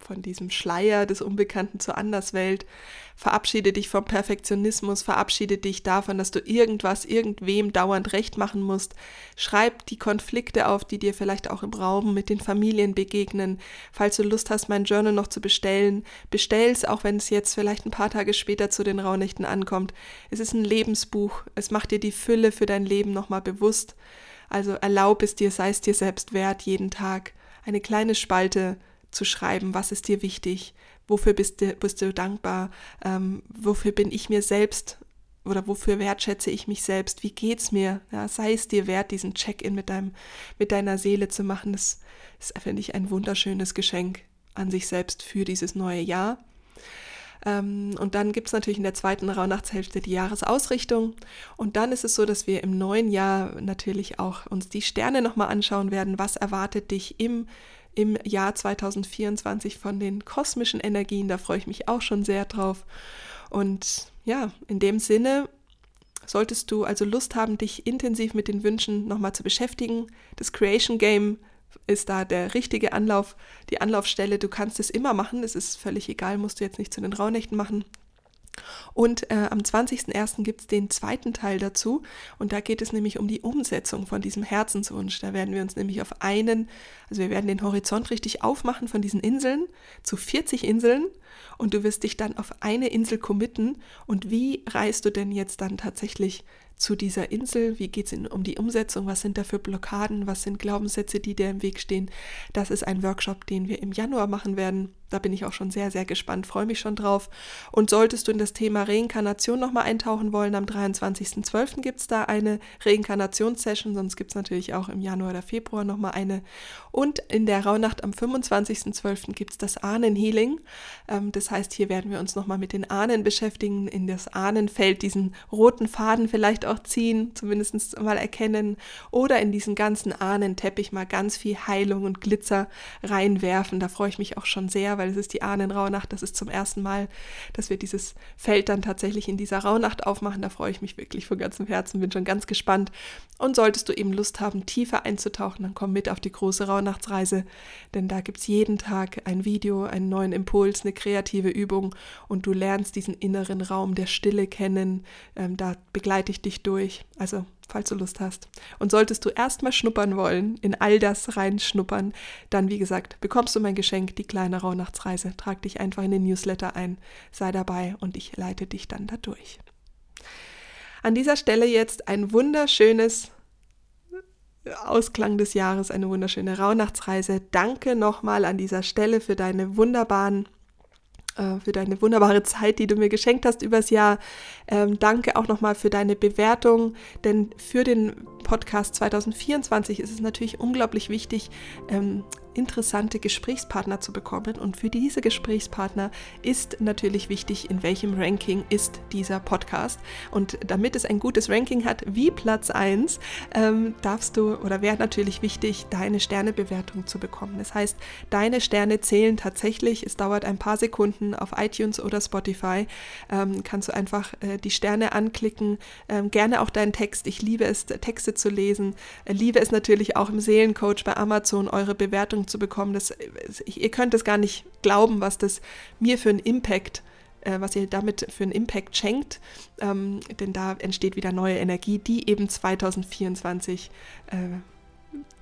von 0.00 0.22
diesem 0.22 0.50
Schleier 0.50 1.06
des 1.06 1.22
Unbekannten 1.22 1.78
zur 1.80 1.96
Anderswelt. 1.96 2.66
Verabschiede 3.16 3.72
dich 3.72 3.88
vom 3.88 4.04
Perfektionismus, 4.04 5.02
verabschiede 5.02 5.58
dich 5.58 5.82
davon, 5.82 6.18
dass 6.18 6.30
du 6.30 6.40
irgendwas, 6.40 7.04
irgendwem 7.04 7.72
dauernd 7.72 8.12
recht 8.12 8.38
machen 8.38 8.62
musst. 8.62 8.94
Schreib 9.36 9.84
die 9.86 9.98
Konflikte 9.98 10.68
auf, 10.68 10.84
die 10.84 10.98
dir 10.98 11.12
vielleicht 11.12 11.50
auch 11.50 11.62
im 11.62 11.72
Raum 11.72 12.14
mit 12.14 12.30
den 12.30 12.40
Familien 12.40 12.94
begegnen. 12.94 13.58
Falls 13.92 14.16
du 14.16 14.22
Lust 14.22 14.50
hast, 14.50 14.68
mein 14.68 14.84
Journal 14.84 15.12
noch 15.12 15.28
zu 15.28 15.40
bestellen, 15.40 16.04
bestell's, 16.30 16.84
auch 16.84 17.04
wenn 17.04 17.16
es 17.16 17.30
jetzt 17.30 17.54
vielleicht 17.54 17.84
ein 17.86 17.90
paar 17.90 18.10
Tage 18.10 18.32
später 18.32 18.70
zu 18.70 18.82
den 18.82 19.00
Rauhnächten 19.00 19.44
ankommt. 19.44 19.92
Es 20.30 20.40
ist 20.40 20.54
ein 20.54 20.64
Lebensbuch. 20.64 21.42
Es 21.54 21.70
macht 21.70 21.90
dir 21.90 22.00
die 22.00 22.12
Fülle 22.12 22.52
für 22.52 22.66
dein 22.66 22.86
Leben 22.86 23.12
nochmal 23.12 23.42
bewusst. 23.42 23.96
Also 24.48 24.72
erlaub 24.72 25.22
es 25.22 25.36
dir, 25.36 25.50
sei 25.50 25.70
es 25.70 25.80
dir 25.80 25.94
selbst 25.94 26.32
wert, 26.32 26.62
jeden 26.62 26.90
Tag 26.90 27.32
eine 27.64 27.80
kleine 27.80 28.14
Spalte 28.14 28.78
zu 29.10 29.24
schreiben, 29.24 29.74
was 29.74 29.92
ist 29.92 30.08
dir 30.08 30.22
wichtig, 30.22 30.74
wofür 31.08 31.32
bist 31.32 31.60
du, 31.60 31.74
bist 31.74 32.00
du 32.00 32.12
dankbar, 32.12 32.70
ähm, 33.04 33.42
wofür 33.48 33.92
bin 33.92 34.12
ich 34.12 34.28
mir 34.28 34.42
selbst 34.42 34.98
oder 35.44 35.66
wofür 35.66 35.98
wertschätze 35.98 36.50
ich 36.50 36.68
mich 36.68 36.82
selbst, 36.82 37.22
wie 37.22 37.32
geht's 37.32 37.72
mir, 37.72 38.00
ja, 38.12 38.28
sei 38.28 38.52
es 38.52 38.68
dir 38.68 38.86
wert, 38.86 39.10
diesen 39.10 39.34
Check-in 39.34 39.74
mit, 39.74 39.90
mit 40.58 40.72
deiner 40.72 40.98
Seele 40.98 41.28
zu 41.28 41.42
machen, 41.42 41.72
das 41.72 42.00
ist, 42.38 42.58
finde 42.58 42.80
ich, 42.80 42.94
ein 42.94 43.10
wunderschönes 43.10 43.74
Geschenk 43.74 44.20
an 44.54 44.70
sich 44.70 44.86
selbst 44.86 45.22
für 45.22 45.44
dieses 45.44 45.74
neue 45.74 46.00
Jahr. 46.00 46.38
Ähm, 47.46 47.94
und 47.98 48.14
dann 48.14 48.32
gibt 48.32 48.48
es 48.48 48.52
natürlich 48.52 48.76
in 48.76 48.84
der 48.84 48.94
zweiten 48.94 49.30
Rauhnachtshälfte 49.30 50.00
die 50.00 50.10
Jahresausrichtung. 50.10 51.14
Und 51.56 51.76
dann 51.76 51.92
ist 51.92 52.04
es 52.04 52.14
so, 52.14 52.26
dass 52.26 52.46
wir 52.46 52.62
im 52.62 52.76
neuen 52.76 53.10
Jahr 53.10 53.60
natürlich 53.60 54.18
auch 54.18 54.46
uns 54.46 54.68
die 54.68 54.82
Sterne 54.82 55.22
nochmal 55.22 55.48
anschauen 55.48 55.90
werden. 55.90 56.18
Was 56.18 56.36
erwartet 56.36 56.90
dich 56.90 57.18
im 57.18 57.46
im 57.94 58.16
Jahr 58.24 58.54
2024 58.54 59.78
von 59.78 60.00
den 60.00 60.24
kosmischen 60.24 60.80
Energien. 60.80 61.28
Da 61.28 61.38
freue 61.38 61.58
ich 61.58 61.66
mich 61.66 61.88
auch 61.88 62.02
schon 62.02 62.24
sehr 62.24 62.44
drauf. 62.44 62.84
Und 63.50 64.12
ja, 64.24 64.52
in 64.68 64.78
dem 64.78 64.98
Sinne 64.98 65.48
solltest 66.26 66.70
du 66.70 66.84
also 66.84 67.04
Lust 67.04 67.34
haben, 67.34 67.58
dich 67.58 67.86
intensiv 67.86 68.34
mit 68.34 68.48
den 68.48 68.62
Wünschen 68.62 69.08
nochmal 69.08 69.32
zu 69.32 69.42
beschäftigen. 69.42 70.06
Das 70.36 70.52
Creation 70.52 70.98
Game 70.98 71.38
ist 71.86 72.08
da 72.08 72.24
der 72.24 72.54
richtige 72.54 72.92
Anlauf, 72.92 73.36
die 73.70 73.80
Anlaufstelle. 73.80 74.38
Du 74.38 74.48
kannst 74.48 74.80
es 74.80 74.90
immer 74.90 75.14
machen, 75.14 75.42
es 75.42 75.54
ist 75.54 75.76
völlig 75.76 76.08
egal, 76.08 76.38
musst 76.38 76.60
du 76.60 76.64
jetzt 76.64 76.78
nicht 76.78 76.94
zu 76.94 77.00
den 77.00 77.12
Rauhnächten 77.12 77.56
machen. 77.56 77.84
Und 78.94 79.30
äh, 79.30 79.48
am 79.50 79.60
20.01. 79.60 80.42
gibt 80.42 80.60
es 80.60 80.66
den 80.66 80.90
zweiten 80.90 81.32
Teil 81.32 81.58
dazu 81.58 82.02
und 82.38 82.52
da 82.52 82.60
geht 82.60 82.82
es 82.82 82.92
nämlich 82.92 83.18
um 83.18 83.28
die 83.28 83.40
Umsetzung 83.40 84.06
von 84.06 84.20
diesem 84.20 84.42
Herzenswunsch. 84.42 85.20
Da 85.20 85.32
werden 85.32 85.54
wir 85.54 85.62
uns 85.62 85.76
nämlich 85.76 86.02
auf 86.02 86.20
einen, 86.20 86.68
also 87.08 87.22
wir 87.22 87.30
werden 87.30 87.46
den 87.46 87.62
Horizont 87.62 88.10
richtig 88.10 88.42
aufmachen 88.42 88.88
von 88.88 89.02
diesen 89.02 89.20
Inseln 89.20 89.66
zu 90.02 90.16
40 90.16 90.64
Inseln 90.64 91.06
und 91.58 91.74
du 91.74 91.82
wirst 91.82 92.02
dich 92.02 92.16
dann 92.16 92.36
auf 92.36 92.50
eine 92.60 92.88
Insel 92.88 93.18
committen 93.18 93.78
und 94.06 94.30
wie 94.30 94.64
reist 94.68 95.04
du 95.04 95.10
denn 95.10 95.32
jetzt 95.32 95.60
dann 95.60 95.76
tatsächlich 95.76 96.44
zu 96.80 96.96
dieser 96.96 97.30
Insel? 97.30 97.78
Wie 97.78 97.88
geht 97.88 98.12
es 98.12 98.18
um 98.30 98.42
die 98.42 98.56
Umsetzung? 98.56 99.06
Was 99.06 99.20
sind 99.20 99.38
da 99.38 99.44
für 99.44 99.58
Blockaden? 99.58 100.26
Was 100.26 100.42
sind 100.42 100.58
Glaubenssätze, 100.58 101.20
die 101.20 101.36
dir 101.36 101.50
im 101.50 101.62
Weg 101.62 101.78
stehen? 101.78 102.10
Das 102.52 102.70
ist 102.70 102.86
ein 102.86 103.02
Workshop, 103.02 103.46
den 103.46 103.68
wir 103.68 103.82
im 103.82 103.92
Januar 103.92 104.26
machen 104.26 104.56
werden. 104.56 104.94
Da 105.10 105.18
bin 105.18 105.32
ich 105.32 105.44
auch 105.44 105.52
schon 105.52 105.72
sehr, 105.72 105.90
sehr 105.90 106.04
gespannt, 106.04 106.46
freue 106.46 106.66
mich 106.66 106.78
schon 106.78 106.94
drauf. 106.94 107.28
Und 107.72 107.90
solltest 107.90 108.28
du 108.28 108.32
in 108.32 108.38
das 108.38 108.52
Thema 108.52 108.84
Reinkarnation 108.84 109.58
nochmal 109.58 109.84
eintauchen 109.84 110.32
wollen, 110.32 110.54
am 110.54 110.64
23.12. 110.64 111.82
gibt 111.82 112.00
es 112.00 112.06
da 112.06 112.24
eine 112.24 112.60
Reinkarnationssession, 112.84 113.94
sonst 113.94 114.16
gibt 114.16 114.30
es 114.30 114.36
natürlich 114.36 114.72
auch 114.72 114.88
im 114.88 115.00
Januar 115.00 115.30
oder 115.30 115.42
Februar 115.42 115.82
nochmal 115.82 116.12
eine. 116.12 116.42
Und 116.92 117.18
in 117.28 117.44
der 117.44 117.66
Rauhnacht 117.66 118.04
am 118.04 118.12
25.12. 118.12 119.32
gibt 119.32 119.50
es 119.50 119.58
das 119.58 119.76
Ahnenhealing. 119.78 120.60
Ähm, 121.08 121.32
das 121.32 121.50
heißt, 121.50 121.72
hier 121.72 121.88
werden 121.88 122.12
wir 122.12 122.20
uns 122.20 122.36
nochmal 122.36 122.58
mit 122.58 122.72
den 122.72 122.88
Ahnen 122.88 123.24
beschäftigen, 123.24 123.88
in 123.88 124.06
das 124.06 124.28
Ahnenfeld 124.28 125.02
diesen 125.02 125.34
roten 125.50 125.88
Faden 125.88 126.28
vielleicht 126.28 126.64
auch 126.66 126.69
ziehen, 126.78 127.32
zumindest 127.34 128.00
mal 128.00 128.16
erkennen 128.16 128.76
oder 129.10 129.40
in 129.40 129.52
diesen 129.52 129.74
ganzen 129.74 130.12
Ahnenteppich 130.12 130.92
mal 130.92 131.06
ganz 131.06 131.36
viel 131.36 131.56
Heilung 131.56 132.04
und 132.04 132.20
Glitzer 132.20 132.68
reinwerfen. 133.02 133.80
Da 133.80 133.88
freue 133.88 134.08
ich 134.08 134.18
mich 134.18 134.38
auch 134.38 134.46
schon 134.46 134.68
sehr, 134.68 134.96
weil 134.98 135.10
es 135.10 135.16
ist 135.16 135.32
die 135.32 135.42
Ahnenrauhnacht. 135.42 136.12
Das 136.12 136.22
ist 136.22 136.36
zum 136.36 136.48
ersten 136.48 136.82
Mal, 136.82 137.08
dass 137.52 137.70
wir 137.70 137.76
dieses 137.76 138.14
Feld 138.36 138.68
dann 138.68 138.82
tatsächlich 138.82 139.28
in 139.28 139.36
dieser 139.36 139.58
Rauhnacht 139.58 140.06
aufmachen. 140.06 140.42
Da 140.42 140.48
freue 140.48 140.70
ich 140.70 140.82
mich 140.82 140.96
wirklich 140.96 141.26
von 141.26 141.38
ganzem 141.38 141.66
Herzen, 141.66 142.00
bin 142.00 142.12
schon 142.12 142.24
ganz 142.24 142.46
gespannt. 142.46 142.92
Und 143.38 143.56
solltest 143.56 143.88
du 143.88 143.92
eben 143.92 144.12
Lust 144.12 144.40
haben, 144.40 144.66
tiefer 144.66 145.06
einzutauchen, 145.06 145.62
dann 145.62 145.74
komm 145.74 145.92
mit 145.92 146.08
auf 146.10 146.20
die 146.20 146.30
große 146.30 146.66
Rauhnachtsreise, 146.66 147.44
denn 147.94 148.06
da 148.06 148.20
gibt 148.20 148.38
es 148.38 148.46
jeden 148.46 148.76
Tag 148.76 149.22
ein 149.24 149.44
Video, 149.44 149.84
einen 149.84 150.10
neuen 150.10 150.32
Impuls, 150.32 150.82
eine 150.82 150.92
kreative 150.92 151.48
Übung 151.48 151.94
und 152.28 152.44
du 152.46 152.52
lernst 152.52 152.96
diesen 152.96 153.14
inneren 153.14 153.62
Raum 153.62 153.94
der 153.94 154.06
Stille 154.06 154.46
kennen. 154.46 155.04
Ähm, 155.36 155.56
da 155.56 155.76
begleite 155.92 156.32
ich 156.32 156.42
dich 156.42 156.49
durch. 156.58 157.04
Also 157.18 157.46
falls 157.70 157.88
du 157.88 157.94
Lust 157.94 158.20
hast. 158.20 158.48
Und 158.78 158.90
solltest 158.90 159.24
du 159.24 159.30
erstmal 159.30 159.72
schnuppern 159.72 160.16
wollen, 160.16 160.56
in 160.58 160.74
all 160.74 160.98
das 160.98 161.36
reinschnuppern, 161.36 162.12
dann 162.50 162.68
wie 162.68 162.78
gesagt, 162.78 163.20
bekommst 163.20 163.54
du 163.56 163.60
mein 163.60 163.74
Geschenk, 163.74 164.16
die 164.16 164.24
kleine 164.24 164.60
Rauhnachtsreise. 164.60 165.34
Trag 165.36 165.62
dich 165.62 165.80
einfach 165.80 166.02
in 166.02 166.10
den 166.10 166.24
Newsletter 166.24 166.76
ein, 166.76 166.98
sei 167.32 167.52
dabei 167.52 167.94
und 168.00 168.16
ich 168.16 168.36
leite 168.36 168.66
dich 168.66 168.88
dann 168.88 169.06
da 169.06 169.16
durch. 169.16 169.58
An 171.02 171.14
dieser 171.14 171.36
Stelle 171.36 171.66
jetzt 171.66 172.08
ein 172.08 172.32
wunderschönes 172.32 173.30
Ausklang 174.84 175.38
des 175.38 175.54
Jahres, 175.54 175.90
eine 175.90 176.08
wunderschöne 176.08 176.58
Rauhnachtsreise. 176.58 177.40
Danke 177.50 177.96
nochmal 177.96 178.44
an 178.44 178.58
dieser 178.58 178.82
Stelle 178.82 179.20
für 179.20 179.36
deine 179.36 179.76
wunderbaren 179.76 180.48
äh, 181.40 181.60
für 181.64 181.72
deine 181.72 182.00
wunderbare 182.02 182.42
Zeit, 182.42 182.78
die 182.78 182.86
du 182.86 182.96
mir 182.96 183.08
geschenkt 183.08 183.46
hast 183.46 183.62
übers 183.62 183.90
Jahr. 183.90 184.18
Ähm, 184.68 184.98
danke 184.98 185.36
auch 185.36 185.48
nochmal 185.48 185.74
für 185.74 185.90
deine 185.90 186.14
Bewertung, 186.14 186.94
denn 187.24 187.50
für 187.56 187.82
den 187.82 188.12
Podcast 188.50 188.96
2024 188.96 190.00
ist 190.00 190.10
es 190.10 190.20
natürlich 190.20 190.58
unglaublich 190.58 191.08
wichtig, 191.08 191.50
ähm, 191.88 192.24
interessante 192.54 193.18
Gesprächspartner 193.18 194.00
zu 194.00 194.12
bekommen. 194.12 194.56
Und 194.58 194.76
für 194.76 194.90
diese 194.90 195.20
Gesprächspartner 195.20 196.10
ist 196.42 196.80
natürlich 196.80 197.28
wichtig, 197.28 197.70
in 197.70 197.82
welchem 197.82 198.20
Ranking 198.20 198.64
ist 198.70 199.00
dieser 199.12 199.40
Podcast. 199.40 200.00
Und 200.30 200.58
damit 200.66 200.96
es 200.96 201.04
ein 201.04 201.20
gutes 201.20 201.48
Ranking 201.48 201.84
hat, 201.84 202.02
wie 202.06 202.30
Platz 202.30 202.70
1, 202.70 203.20
ähm, 203.54 203.94
darfst 204.02 204.36
du 204.36 204.56
oder 204.56 204.82
wäre 204.82 204.96
natürlich 204.96 205.42
wichtig, 205.42 205.86
deine 205.90 206.20
Sternebewertung 206.20 207.06
zu 207.06 207.18
bekommen. 207.18 207.56
Das 207.58 207.74
heißt, 207.74 207.96
deine 208.30 208.60
Sterne 208.60 209.00
zählen 209.00 209.36
tatsächlich. 209.36 210.04
Es 210.04 210.16
dauert 210.16 210.44
ein 210.44 210.58
paar 210.58 210.76
Sekunden 210.76 211.34
auf 211.34 211.50
iTunes 211.56 212.00
oder 212.00 212.20
Spotify. 212.20 212.86
Ähm, 213.30 213.62
kannst 213.62 213.88
du 213.88 213.94
einfach 213.94 214.34
äh, 214.40 214.58
die 214.58 214.70
Sterne 214.70 215.12
anklicken. 215.12 215.78
Ähm, 216.08 216.30
gerne 216.30 216.60
auch 216.60 216.70
deinen 216.70 216.92
Text. 216.92 217.26
Ich 217.26 217.42
liebe 217.42 217.64
es, 217.64 217.86
Texte 217.86 218.34
zu 218.40 218.48
lesen. 218.48 218.94
Liebe 219.26 219.60
es 219.60 219.70
natürlich 219.70 220.16
auch 220.16 220.28
im 220.28 220.40
Seelencoach 220.40 221.04
bei 221.04 221.16
Amazon 221.16 221.68
eure 221.68 221.94
Bewertung 221.94 222.48
zu 222.48 222.58
bekommen. 222.58 222.92
Das, 222.92 223.14
ihr 223.64 223.90
könnt 223.90 224.14
es 224.14 224.24
gar 224.24 224.38
nicht 224.38 224.64
glauben, 224.82 225.20
was 225.20 225.38
das 225.38 225.60
mir 225.98 226.18
für 226.18 226.30
einen 226.30 226.40
Impact 226.40 227.02
äh, 227.42 227.58
was 227.58 227.74
ihr 227.74 227.86
damit 227.86 228.26
für 228.30 228.42
einen 228.42 228.52
Impact 228.52 228.94
schenkt, 228.94 229.40
ähm, 229.80 230.20
denn 230.40 230.52
da 230.52 230.76
entsteht 230.78 231.16
wieder 231.16 231.32
neue 231.32 231.56
Energie, 231.56 231.98
die 231.98 232.28
eben 232.28 232.50
2024 232.50 233.90
äh, 234.26 234.36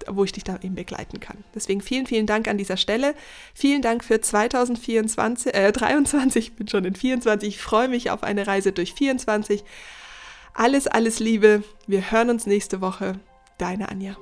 wo 0.06 0.24
ich 0.24 0.32
dich 0.32 0.44
da 0.44 0.58
eben 0.62 0.74
begleiten 0.74 1.20
kann. 1.20 1.44
Deswegen 1.54 1.80
vielen, 1.80 2.06
vielen 2.06 2.26
Dank 2.26 2.48
an 2.48 2.58
dieser 2.58 2.76
Stelle. 2.76 3.14
Vielen 3.54 3.82
Dank 3.82 4.04
für 4.04 4.20
2024, 4.20 5.54
äh, 5.54 5.72
23, 5.72 6.48
ich 6.48 6.56
bin 6.56 6.68
schon 6.68 6.84
in 6.84 6.94
24. 6.94 7.48
Ich 7.48 7.60
freue 7.60 7.88
mich 7.88 8.10
auf 8.10 8.22
eine 8.22 8.46
Reise 8.46 8.72
durch 8.72 8.94
24. 8.94 9.64
Alles, 10.58 10.88
alles 10.88 11.20
Liebe. 11.20 11.62
Wir 11.86 12.10
hören 12.10 12.30
uns 12.30 12.44
nächste 12.44 12.80
Woche. 12.80 13.20
Deine 13.58 13.90
Anja. 13.90 14.16